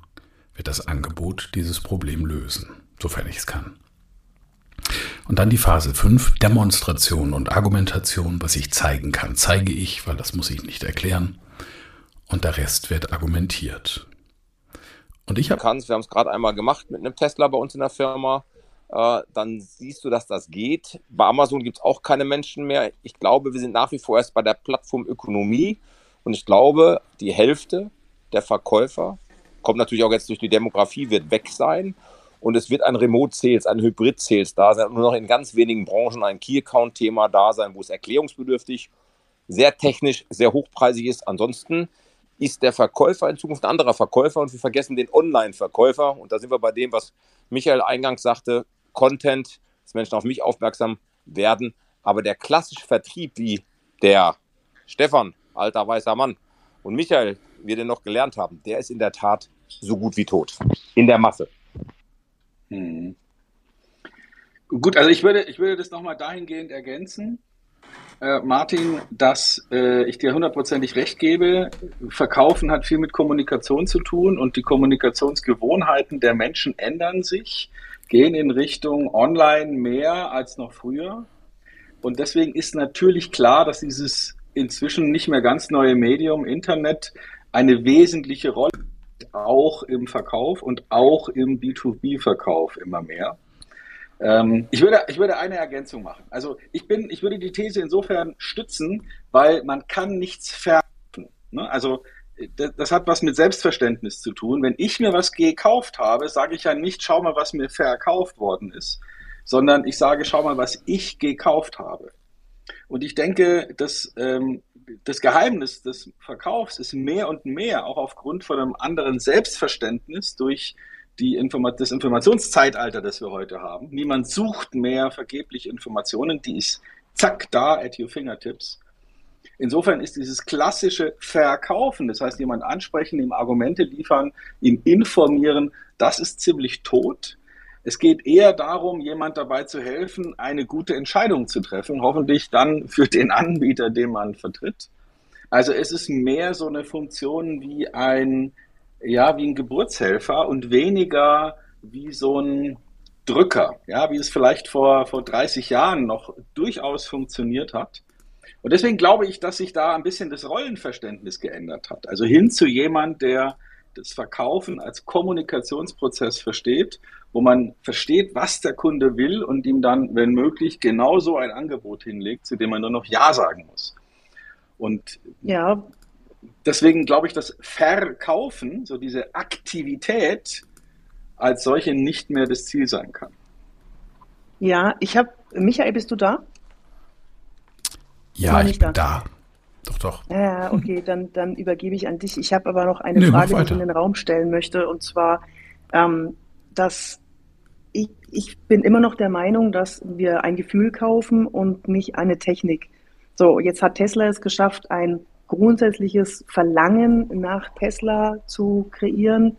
wird 0.56 0.68
das 0.68 0.86
Angebot 0.88 1.52
dieses 1.56 1.80
Problem 1.80 2.26
lösen, 2.26 2.68
sofern 3.02 3.28
ich 3.28 3.38
es 3.38 3.46
kann. 3.48 3.78
Und 5.28 5.40
dann 5.40 5.50
die 5.50 5.58
Phase 5.58 5.94
5, 5.94 6.40
Demonstration 6.40 7.34
und 7.34 7.52
Argumentation, 7.52 8.42
was 8.42 8.56
ich 8.56 8.72
zeigen 8.72 9.12
kann, 9.12 9.36
zeige 9.36 9.72
ich, 9.72 10.06
weil 10.08 10.16
das 10.16 10.34
muss 10.34 10.50
ich 10.50 10.64
nicht 10.64 10.84
erklären. 10.84 11.40
Und 12.28 12.44
der 12.44 12.58
Rest 12.58 12.90
wird 12.90 13.14
argumentiert. 13.14 14.08
Und 15.26 15.40
ich 15.40 15.52
habe. 15.52 15.62
Wir 15.62 15.70
haben 15.70 15.78
es 15.78 16.10
gerade 16.10 16.32
einmal 16.32 16.54
gemacht 16.54 16.92
mit 16.92 17.00
einem 17.00 17.16
Tesla 17.16 17.48
bei 17.48 17.58
uns 17.58 17.74
in 17.74 17.80
der 17.80 17.90
Firma. 17.90 18.44
Äh, 18.90 19.22
dann 19.34 19.60
siehst 19.60 20.04
du, 20.04 20.10
dass 20.10 20.28
das 20.28 20.48
geht. 20.50 21.00
Bei 21.10 21.26
Amazon 21.26 21.64
gibt 21.64 21.78
es 21.78 21.84
auch 21.84 22.02
keine 22.04 22.26
Menschen 22.26 22.66
mehr. 22.66 22.92
Ich 23.02 23.14
glaube, 23.14 23.54
wir 23.54 23.60
sind 23.60 23.74
nach 23.74 23.92
wie 23.92 24.00
vor 24.00 24.18
erst 24.18 24.34
bei 24.34 24.42
der 24.42 24.54
Plattformökonomie. 24.54 25.80
Und 26.24 26.34
ich 26.34 26.46
glaube, 26.46 27.02
die 27.20 27.32
Hälfte 27.32 27.90
der 28.34 28.42
Verkäufer, 28.42 29.18
kommt 29.62 29.78
natürlich 29.78 30.04
auch 30.04 30.12
jetzt 30.12 30.30
durch 30.30 30.40
die 30.40 30.50
Demografie, 30.50 31.10
wird 31.10 31.32
weg 31.32 31.50
sein. 31.50 31.96
Und 32.44 32.58
es 32.58 32.70
wird 32.70 32.84
ein 32.84 32.98
Remote 32.98 33.34
Sales, 33.34 33.66
ein 33.66 33.80
Hybrid 33.80 34.20
Sales 34.20 34.54
da 34.54 34.74
sein, 34.74 34.92
nur 34.92 35.02
noch 35.02 35.14
in 35.14 35.28
ganz 35.28 35.56
wenigen 35.56 35.86
Branchen 35.86 36.26
ein 36.26 36.42
Key 36.42 36.58
Account 36.58 36.96
Thema 36.96 37.30
da 37.30 37.54
sein, 37.54 37.74
wo 37.74 37.80
es 37.80 37.90
erklärungsbedürftig, 37.90 38.90
sehr 39.48 39.78
technisch, 39.78 40.26
sehr 40.30 40.52
hochpreisig 40.52 41.06
ist. 41.06 41.26
Ansonsten 41.26 41.88
ist 42.40 42.62
der 42.62 42.74
Verkäufer 42.74 43.30
in 43.30 43.38
Zukunft 43.38 43.64
ein 43.64 43.70
anderer 43.70 43.94
Verkäufer 43.94 44.42
und 44.42 44.52
wir 44.52 44.60
vergessen 44.60 44.98
den 44.98 45.08
Online-Verkäufer. 45.14 46.20
Und 46.20 46.34
da 46.34 46.40
sind 46.40 46.52
wir 46.52 46.60
bei 46.60 46.74
dem, 46.74 46.92
was 46.92 47.14
Michael 47.50 47.82
eingangs 47.82 48.24
sagte, 48.24 48.66
Content, 48.92 49.62
dass 49.86 49.94
Menschen 49.94 50.16
auf 50.16 50.26
mich 50.26 50.44
aufmerksam 50.44 50.98
werden. 51.24 51.74
Aber 52.02 52.22
der 52.22 52.36
klassische 52.36 52.86
Vertrieb, 52.86 53.38
wie 53.38 53.64
der 54.02 54.36
Stefan, 54.86 55.34
alter 55.54 55.88
weißer 55.88 56.14
Mann, 56.14 56.36
und 56.84 56.96
Michael, 56.96 57.38
wir 57.64 57.78
den 57.78 57.88
noch 57.88 58.04
gelernt 58.04 58.36
haben, 58.36 58.62
der 58.66 58.80
ist 58.80 58.92
in 58.92 59.00
der 59.00 59.14
Tat 59.14 59.50
so 59.70 59.96
gut 59.96 60.18
wie 60.18 60.26
tot. 60.26 60.58
In 60.96 61.08
der 61.08 61.18
Masse. 61.18 61.48
Hm. 62.70 63.16
Gut, 64.68 64.98
also 64.98 65.10
ich 65.10 65.24
würde, 65.24 65.44
ich 65.44 65.60
würde 65.60 65.76
das 65.76 65.92
nochmal 65.92 66.18
dahingehend 66.18 66.72
ergänzen, 66.72 67.40
äh, 68.22 68.40
Martin, 68.40 69.02
dass 69.12 69.68
äh, 69.72 70.06
ich 70.06 70.18
dir 70.18 70.34
hundertprozentig 70.34 70.96
recht 70.96 71.20
gebe. 71.20 71.70
Verkaufen 72.10 72.72
hat 72.72 72.86
viel 72.86 72.98
mit 72.98 73.12
Kommunikation 73.12 73.86
zu 73.86 74.00
tun 74.00 74.40
und 74.40 74.56
die 74.56 74.62
Kommunikationsgewohnheiten 74.62 76.20
der 76.20 76.34
Menschen 76.34 76.78
ändern 76.78 77.24
sich, 77.24 77.70
gehen 78.08 78.34
in 78.34 78.52
Richtung 78.52 79.14
Online 79.14 79.72
mehr 79.74 80.32
als 80.32 80.58
noch 80.58 80.72
früher. 80.72 81.26
Und 82.02 82.20
deswegen 82.20 82.54
ist 82.54 82.76
natürlich 82.76 83.32
klar, 83.32 83.66
dass 83.66 83.82
dieses 83.82 84.38
inzwischen 84.54 85.12
nicht 85.12 85.28
mehr 85.28 85.42
ganz 85.42 85.70
neue 85.70 85.96
Medium 85.96 86.46
Internet 86.46 87.14
eine 87.52 87.84
wesentliche 87.84 88.52
Rolle 88.52 88.72
auch 89.34 89.84
im 89.84 90.08
Verkauf 90.08 90.62
und 90.62 90.84
auch 90.90 91.30
im 91.30 91.60
B2B-Verkauf 91.60 92.78
immer 92.78 93.02
mehr. 93.02 93.38
Ähm, 94.20 94.68
ich, 94.72 94.82
würde, 94.82 95.02
ich 95.08 95.18
würde 95.18 95.38
eine 95.38 95.58
Ergänzung 95.58 96.04
machen. 96.04 96.24
Also 96.30 96.58
ich, 96.72 96.88
bin, 96.88 97.10
ich 97.10 97.24
würde 97.24 97.40
die 97.40 97.52
These 97.52 97.82
insofern 97.82 98.36
stützen, 98.38 99.08
weil 99.32 99.64
man 99.64 99.88
kann 99.88 100.18
nichts 100.18 100.52
verkaufen. 100.52 101.30
Ne? 101.52 101.70
Also 101.70 102.04
das, 102.56 102.74
das, 102.76 102.92
hat 102.92 103.08
was 103.08 103.22
mit 103.22 103.36
Selbstverständnis 103.36 104.22
zu 104.22 104.32
tun. 104.32 104.62
Wenn 104.64 104.76
ich 104.78 105.00
mir 105.00 105.14
was 105.14 105.32
gekauft 105.32 106.00
habe, 106.00 106.30
sage 106.30 106.56
ich 106.56 106.64
ja 106.64 106.74
nicht, 106.74 107.04
schau 107.04 107.22
mal, 107.22 107.36
was 107.36 107.54
mir 107.54 107.70
verkauft 107.70 108.38
worden 108.40 108.72
ist, 108.72 109.00
sondern 109.44 109.86
ich 109.86 109.98
sage, 109.98 110.26
schau 110.26 110.44
mal, 110.44 110.58
was 110.58 110.82
ich 110.86 111.20
gekauft 111.20 111.80
habe. 111.80 112.12
Und 112.88 113.04
ich 113.04 113.16
denke, 113.16 113.74
dass 113.76 114.14
ähm, 114.18 114.64
das 115.04 115.22
Geheimnis 115.22 115.82
des 115.82 116.12
Verkaufs 116.20 116.80
ist 116.80 116.94
mehr 116.94 117.30
und 117.30 117.46
mehr, 117.46 117.86
auch 117.86 117.98
aufgrund 117.98 118.44
von 118.44 118.60
einem 118.60 118.76
anderen 118.78 119.20
Selbstverständnis 119.20 120.36
durch 120.36 120.76
die 121.20 121.36
Informa 121.36 121.72
das 121.72 121.92
Informationszeitalter, 121.92 123.02
das 123.02 123.22
wir 123.22 123.30
heute 123.30 123.60
haben. 123.60 123.90
Niemand 123.92 124.28
sucht 124.28 124.74
mehr 124.74 125.12
vergeblich 125.12 125.70
Informationen, 125.70 126.42
die 126.42 126.58
ist 126.58 126.82
zack 127.14 127.50
da 127.52 127.76
at 127.76 128.00
your 128.00 128.10
fingertips. 128.10 128.80
Insofern 129.60 130.02
ist 130.02 130.16
dieses 130.16 130.44
klassische 130.46 131.16
Verkaufen, 131.20 132.08
das 132.08 132.22
heißt 132.22 132.40
jemand 132.40 132.64
ansprechen, 132.64 133.20
ihm 133.20 133.32
Argumente 133.32 133.84
liefern, 133.84 134.34
ihn 134.62 134.82
informieren, 134.84 135.72
das 135.98 136.20
ist 136.20 136.40
ziemlich 136.40 136.82
tot. 136.82 137.38
Es 137.84 138.00
geht 138.00 138.26
eher 138.26 138.54
darum, 138.54 139.02
jemand 139.02 139.38
dabei 139.38 139.64
zu 139.66 139.82
helfen, 139.82 140.38
eine 140.38 140.66
gute 140.66 140.96
Entscheidung 140.96 141.48
zu 141.48 141.60
treffen, 141.60 142.02
hoffentlich 142.02 142.50
dann 142.50 142.88
für 142.88 143.08
den 143.08 143.30
Anbieter, 143.32 143.90
den 143.90 144.12
man 144.12 144.36
vertritt. 144.36 144.90
Also 145.50 145.74
es 145.74 145.92
ist 145.92 146.10
mehr 146.10 146.54
so 146.54 146.68
eine 146.68 146.84
Funktion 146.84 147.62
wie 147.62 147.94
ein, 147.94 148.54
ja, 149.02 149.38
wie 149.38 149.48
ein 149.48 149.56
Geburtshelfer 149.56 150.48
und 150.48 150.72
weniger 150.72 151.58
wie 151.82 152.14
so 152.14 152.40
ein 152.40 152.78
Drücker, 153.26 153.80
ja, 153.88 154.10
wie 154.12 154.18
es 154.18 154.30
vielleicht 154.30 154.68
vor, 154.68 155.06
vor 155.06 155.24
30 155.24 155.70
Jahren 155.70 156.06
noch 156.06 156.34
durchaus 156.54 157.06
funktioniert 157.06 157.74
hat. 157.74 158.02
Und 158.62 158.72
deswegen 158.72 158.98
glaube 158.98 159.28
ich, 159.28 159.40
dass 159.40 159.58
sich 159.58 159.74
da 159.74 159.94
ein 159.94 160.04
bisschen 160.04 160.30
das 160.30 160.50
Rollenverständnis 160.50 161.40
geändert 161.40 161.90
hat. 161.90 162.08
Also 162.08 162.26
hin 162.26 162.50
zu 162.50 162.66
jemand, 162.66 163.22
der 163.22 163.58
das 163.94 164.14
Verkaufen 164.14 164.80
als 164.80 165.06
Kommunikationsprozess 165.06 166.40
versteht, 166.40 167.00
wo 167.34 167.42
man 167.42 167.74
versteht, 167.82 168.36
was 168.36 168.62
der 168.62 168.74
Kunde 168.74 169.18
will 169.18 169.44
und 169.44 169.66
ihm 169.66 169.82
dann, 169.82 170.16
wenn 170.16 170.34
möglich, 170.34 170.80
genauso 170.80 171.38
ein 171.38 171.52
Angebot 171.52 172.04
hinlegt, 172.04 172.46
zu 172.46 172.56
dem 172.56 172.70
man 172.70 172.82
nur 172.82 172.92
noch 172.92 173.06
Ja 173.06 173.34
sagen 173.34 173.66
muss. 173.70 173.96
Und 174.78 175.20
ja. 175.42 175.82
deswegen 176.66 177.06
glaube 177.06 177.28
ich, 177.28 177.34
dass 177.34 177.58
Verkaufen, 177.60 178.86
so 178.86 178.98
diese 178.98 179.34
Aktivität, 179.34 180.62
als 181.36 181.64
solche 181.64 181.96
nicht 181.96 182.30
mehr 182.30 182.46
das 182.46 182.66
Ziel 182.66 182.88
sein 182.88 183.12
kann. 183.12 183.32
Ja, 184.60 184.96
ich 185.00 185.18
habe, 185.18 185.30
Michael, 185.54 185.92
bist 185.92 186.12
du 186.12 186.16
da? 186.16 186.44
Ja, 188.36 188.62
ich 188.62 188.80
bin 188.80 188.94
da. 188.94 189.24
da. 189.24 189.24
Doch, 189.86 189.98
doch. 189.98 190.24
Ja, 190.30 190.72
okay, 190.72 191.02
dann, 191.02 191.34
dann 191.34 191.56
übergebe 191.56 191.96
ich 191.96 192.08
an 192.08 192.20
dich. 192.20 192.38
Ich 192.38 192.54
habe 192.54 192.70
aber 192.70 192.86
noch 192.86 193.02
eine 193.02 193.20
nee, 193.20 193.26
Frage, 193.26 193.56
die 193.56 193.64
ich 193.64 193.72
in 193.72 193.80
den 193.80 193.92
Raum 193.92 194.16
stellen 194.16 194.50
möchte. 194.50 194.88
Und 194.88 195.04
zwar, 195.04 195.42
ähm, 195.92 196.38
dass 196.74 197.20
ich, 197.94 198.10
ich 198.32 198.60
bin 198.68 198.82
immer 198.82 199.00
noch 199.00 199.16
der 199.16 199.30
Meinung, 199.30 199.72
dass 199.72 200.02
wir 200.06 200.44
ein 200.44 200.56
Gefühl 200.56 200.92
kaufen 200.92 201.48
und 201.48 201.88
nicht 201.88 202.16
eine 202.16 202.38
Technik. 202.38 202.90
So, 203.36 203.60
jetzt 203.60 203.82
hat 203.82 203.96
Tesla 203.96 204.28
es 204.28 204.42
geschafft, 204.42 204.92
ein 204.92 205.22
grundsätzliches 205.48 206.44
Verlangen 206.48 207.28
nach 207.40 207.74
Tesla 207.76 208.38
zu 208.48 208.88
kreieren 208.92 209.58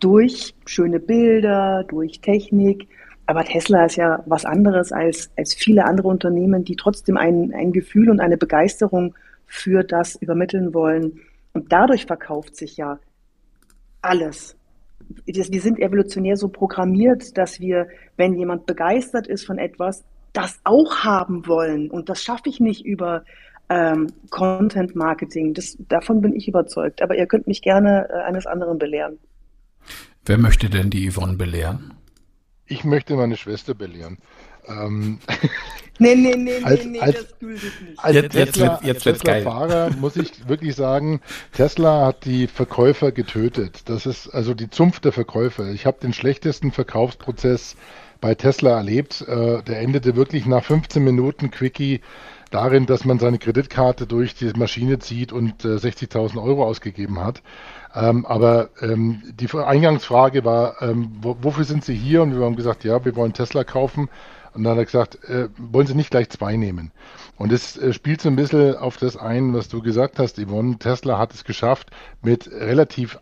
durch 0.00 0.54
schöne 0.66 1.00
Bilder, 1.00 1.84
durch 1.84 2.20
Technik. 2.20 2.88
Aber 3.26 3.44
Tesla 3.44 3.86
ist 3.86 3.96
ja 3.96 4.22
was 4.26 4.44
anderes 4.44 4.92
als, 4.92 5.30
als 5.36 5.54
viele 5.54 5.84
andere 5.84 6.08
Unternehmen, 6.08 6.64
die 6.64 6.76
trotzdem 6.76 7.16
ein, 7.16 7.54
ein 7.54 7.72
Gefühl 7.72 8.10
und 8.10 8.20
eine 8.20 8.36
Begeisterung 8.36 9.14
für 9.46 9.82
das 9.82 10.16
übermitteln 10.16 10.74
wollen. 10.74 11.20
Und 11.54 11.72
dadurch 11.72 12.04
verkauft 12.04 12.56
sich 12.56 12.76
ja 12.76 12.98
alles. 14.02 14.56
Wir 15.26 15.60
sind 15.60 15.78
evolutionär 15.78 16.36
so 16.36 16.48
programmiert, 16.48 17.36
dass 17.36 17.60
wir, 17.60 17.88
wenn 18.16 18.34
jemand 18.34 18.66
begeistert 18.66 19.26
ist 19.26 19.46
von 19.46 19.58
etwas, 19.58 20.04
das 20.32 20.60
auch 20.64 20.98
haben 20.98 21.46
wollen. 21.46 21.90
Und 21.90 22.08
das 22.08 22.22
schaffe 22.22 22.48
ich 22.48 22.60
nicht 22.60 22.84
über 22.84 23.24
ähm, 23.68 24.08
Content 24.30 24.94
Marketing. 24.94 25.54
Das, 25.54 25.76
davon 25.88 26.20
bin 26.20 26.34
ich 26.34 26.48
überzeugt. 26.48 27.02
Aber 27.02 27.16
ihr 27.16 27.26
könnt 27.26 27.46
mich 27.46 27.62
gerne 27.62 28.08
äh, 28.10 28.22
eines 28.22 28.46
anderen 28.46 28.78
belehren. 28.78 29.18
Wer 30.24 30.38
möchte 30.38 30.68
denn 30.68 30.90
die 30.90 31.10
Yvonne 31.10 31.34
belehren? 31.34 31.94
Ich 32.66 32.84
möchte 32.84 33.14
meine 33.14 33.36
Schwester 33.36 33.74
belehren. 33.74 34.18
Ähm, 34.68 35.18
nee, 35.98 36.14
nee, 36.14 36.36
nee, 36.36 36.62
als, 36.62 36.84
nee, 36.84 37.00
als, 37.00 37.14
das 37.16 37.38
gilt 37.38 37.62
nicht. 37.62 37.98
Als 37.98 38.14
jetzt, 38.14 38.32
Tesla, 38.32 38.80
jetzt, 38.82 39.04
jetzt 39.04 39.22
Tesla 39.22 39.40
Fahrer 39.40 39.90
muss 39.90 40.16
ich 40.16 40.48
wirklich 40.48 40.74
sagen, 40.74 41.20
Tesla 41.52 42.06
hat 42.06 42.24
die 42.24 42.46
Verkäufer 42.46 43.12
getötet. 43.12 43.88
Das 43.88 44.06
ist 44.06 44.28
also 44.28 44.54
die 44.54 44.70
Zunft 44.70 45.04
der 45.04 45.12
Verkäufer. 45.12 45.70
Ich 45.70 45.86
habe 45.86 45.98
den 46.00 46.12
schlechtesten 46.12 46.72
Verkaufsprozess 46.72 47.76
bei 48.20 48.34
Tesla 48.34 48.76
erlebt. 48.76 49.22
Äh, 49.28 49.62
der 49.62 49.80
endete 49.80 50.16
wirklich 50.16 50.46
nach 50.46 50.64
15 50.64 51.02
Minuten 51.02 51.50
Quickie 51.50 52.00
darin, 52.50 52.86
dass 52.86 53.04
man 53.04 53.18
seine 53.18 53.38
Kreditkarte 53.38 54.06
durch 54.06 54.34
die 54.34 54.50
Maschine 54.56 55.00
zieht 55.00 55.32
und 55.32 55.64
äh, 55.64 55.76
60.000 55.76 56.42
Euro 56.42 56.64
ausgegeben 56.64 57.20
hat. 57.20 57.42
Ähm, 57.94 58.24
aber 58.26 58.70
ähm, 58.80 59.22
die 59.40 59.48
Eingangsfrage 59.56 60.44
war, 60.44 60.80
ähm, 60.80 61.10
wo, 61.20 61.36
wofür 61.42 61.64
sind 61.64 61.84
Sie 61.84 61.94
hier? 61.94 62.22
Und 62.22 62.36
wir 62.36 62.44
haben 62.44 62.56
gesagt, 62.56 62.84
ja, 62.84 63.04
wir 63.04 63.16
wollen 63.16 63.32
Tesla 63.32 63.64
kaufen. 63.64 64.08
Und 64.54 64.64
dann 64.64 64.72
hat 64.72 64.78
er 64.78 64.84
gesagt, 64.84 65.24
äh, 65.24 65.48
wollen 65.58 65.86
Sie 65.86 65.94
nicht 65.94 66.10
gleich 66.10 66.30
zwei 66.30 66.56
nehmen? 66.56 66.92
Und 67.36 67.52
es 67.52 67.76
äh, 67.76 67.92
spielt 67.92 68.20
so 68.20 68.28
ein 68.28 68.36
bisschen 68.36 68.76
auf 68.76 68.96
das 68.96 69.16
ein, 69.16 69.52
was 69.52 69.68
du 69.68 69.82
gesagt 69.82 70.18
hast, 70.18 70.38
Yvonne. 70.38 70.78
Tesla 70.78 71.18
hat 71.18 71.34
es 71.34 71.44
geschafft, 71.44 71.90
mit 72.22 72.50
relativ 72.50 73.18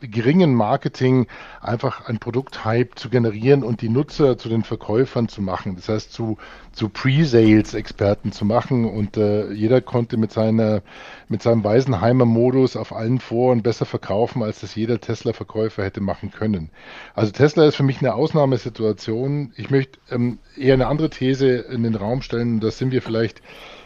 geringen 0.00 0.54
Marketing 0.54 1.26
einfach 1.60 2.06
ein 2.08 2.18
Produkthype 2.18 2.94
zu 2.94 3.08
generieren 3.08 3.62
und 3.62 3.80
die 3.82 3.88
Nutzer 3.88 4.38
zu 4.38 4.48
den 4.48 4.64
Verkäufern 4.64 5.28
zu 5.28 5.42
machen. 5.42 5.76
Das 5.76 5.88
heißt, 5.88 6.12
zu, 6.12 6.38
zu 6.72 6.88
Pre-Sales-Experten 6.88 8.32
zu 8.32 8.44
machen 8.44 8.84
und 8.84 9.16
äh, 9.16 9.52
jeder 9.52 9.80
konnte 9.80 10.16
mit, 10.16 10.32
seiner, 10.32 10.82
mit 11.28 11.42
seinem 11.42 11.64
Weisenheimer-Modus 11.64 12.76
auf 12.76 12.92
allen 12.92 13.20
Foren 13.20 13.62
besser 13.62 13.84
verkaufen, 13.84 14.42
als 14.42 14.60
das 14.60 14.74
jeder 14.74 15.00
Tesla-Verkäufer 15.00 15.84
hätte 15.84 16.00
machen 16.00 16.30
können. 16.30 16.70
Also 17.14 17.32
Tesla 17.32 17.66
ist 17.66 17.76
für 17.76 17.82
mich 17.82 17.98
eine 17.98 18.14
Ausnahmesituation. 18.14 19.52
Ich 19.56 19.70
möchte 19.70 19.98
ähm, 20.10 20.38
eher 20.56 20.74
eine 20.74 20.86
andere 20.86 21.10
These 21.10 21.48
in 21.48 21.82
den 21.82 21.94
Raum 21.94 22.22
stellen. 22.22 22.60
Da 22.60 22.70
sind 22.70 22.90
wir 22.90 23.02
vielleicht 23.02 23.42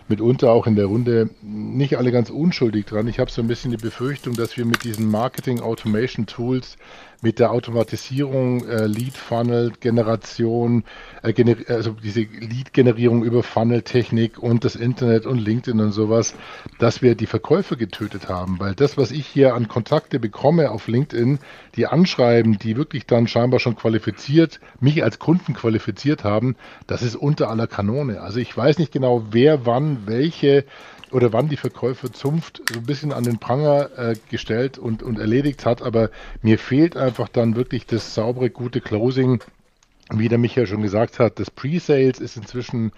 mitunter 0.09 0.51
auch 0.51 0.67
in 0.67 0.77
der 0.77 0.87
Runde 0.87 1.31
nicht 1.43 1.97
alle 1.97 2.13
ganz 2.13 2.31
unschuldig 2.31 2.87
dran. 2.87 3.09
Ich 3.09 3.19
habe 3.19 3.31
so 3.31 3.43
ein 3.43 3.49
bisschen 3.49 3.71
die 3.71 3.77
Befürchtung, 3.77 4.35
dass 4.35 4.57
wir 4.57 4.65
mit 4.65 4.85
diesen 4.85 5.11
Marketing 5.11 5.61
Automation 5.61 6.27
Tools 6.27 6.77
mit 7.21 7.41
der 7.41 7.51
Automatisierung, 7.51 8.67
äh, 8.69 8.87
Lead-Funnel-Generation, 8.87 10.85
äh, 11.23 11.33
gener 11.33 11.57
also 11.69 11.93
diese 11.93 12.21
Lead-Generierung 12.21 13.25
über 13.25 13.43
Funnel-Technik 13.43 14.39
und 14.39 14.65
das 14.65 14.77
Internet 14.77 15.27
und 15.27 15.39
LinkedIn 15.39 15.81
und 15.81 15.93
sowas, 15.93 16.35
dass 16.79 17.03
wir 17.03 17.17
die 17.17 17.27
Verkäufe 17.27 17.77
getötet 17.77 18.29
haben. 18.29 18.61
Weil 18.61 18.75
das, 18.75 18.97
was 18.97 19.11
ich 19.11 19.27
hier 19.27 19.55
an 19.55 19.67
Kontakte 19.67 20.21
bekomme 20.21 20.71
auf 20.71 20.87
LinkedIn, 20.87 21.41
die 21.75 21.87
anschreiben, 21.87 22.59
die 22.59 22.77
wirklich 22.77 23.07
dann 23.07 23.27
scheinbar 23.27 23.59
schon 23.59 23.75
qualifiziert, 23.75 24.61
mich 24.81 25.03
als 25.03 25.19
Kunden 25.19 25.55
qualifiziert 25.55 26.23
haben, 26.23 26.55
das 26.87 27.03
ist 27.03 27.17
unter 27.17 27.51
aller 27.51 27.67
Kanone. 27.67 28.21
Also 28.21 28.39
ich 28.39 28.57
weiß 28.57 28.79
nicht 28.79 28.93
genau, 28.93 29.25
wer 29.31 29.67
wann 29.67 30.07
welche 30.07 30.65
oder 31.13 31.33
wann 31.33 31.49
die 31.49 31.57
Verkäufer 31.57 32.13
Zunft 32.13 32.63
so 32.73 32.81
ein 32.81 32.87
bisschen 32.87 33.13
an 33.13 33.25
den 33.25 33.39
Pranger 33.39 33.91
äh, 33.97 34.17
gestellt 34.31 34.79
und, 34.79 35.03
und 35.03 35.19
erledigt 35.19 35.65
hat, 35.65 35.83
aber 35.83 36.11
mir 36.43 36.59
fehlt 36.59 36.97
einfach 36.97 37.29
dann 37.29 37.57
wirklich 37.57 37.87
das 37.87 38.15
saubere, 38.15 38.51
gute 38.51 38.81
Closing. 38.81 39.43
Wie 40.11 40.29
der 40.29 40.39
Michael 40.39 40.67
schon 40.67 40.83
gesagt 40.83 41.19
hat, 41.19 41.39
das 41.39 41.51
Pre-Sales 41.51 42.19
ist 42.19 42.37
inzwischen 42.37 42.93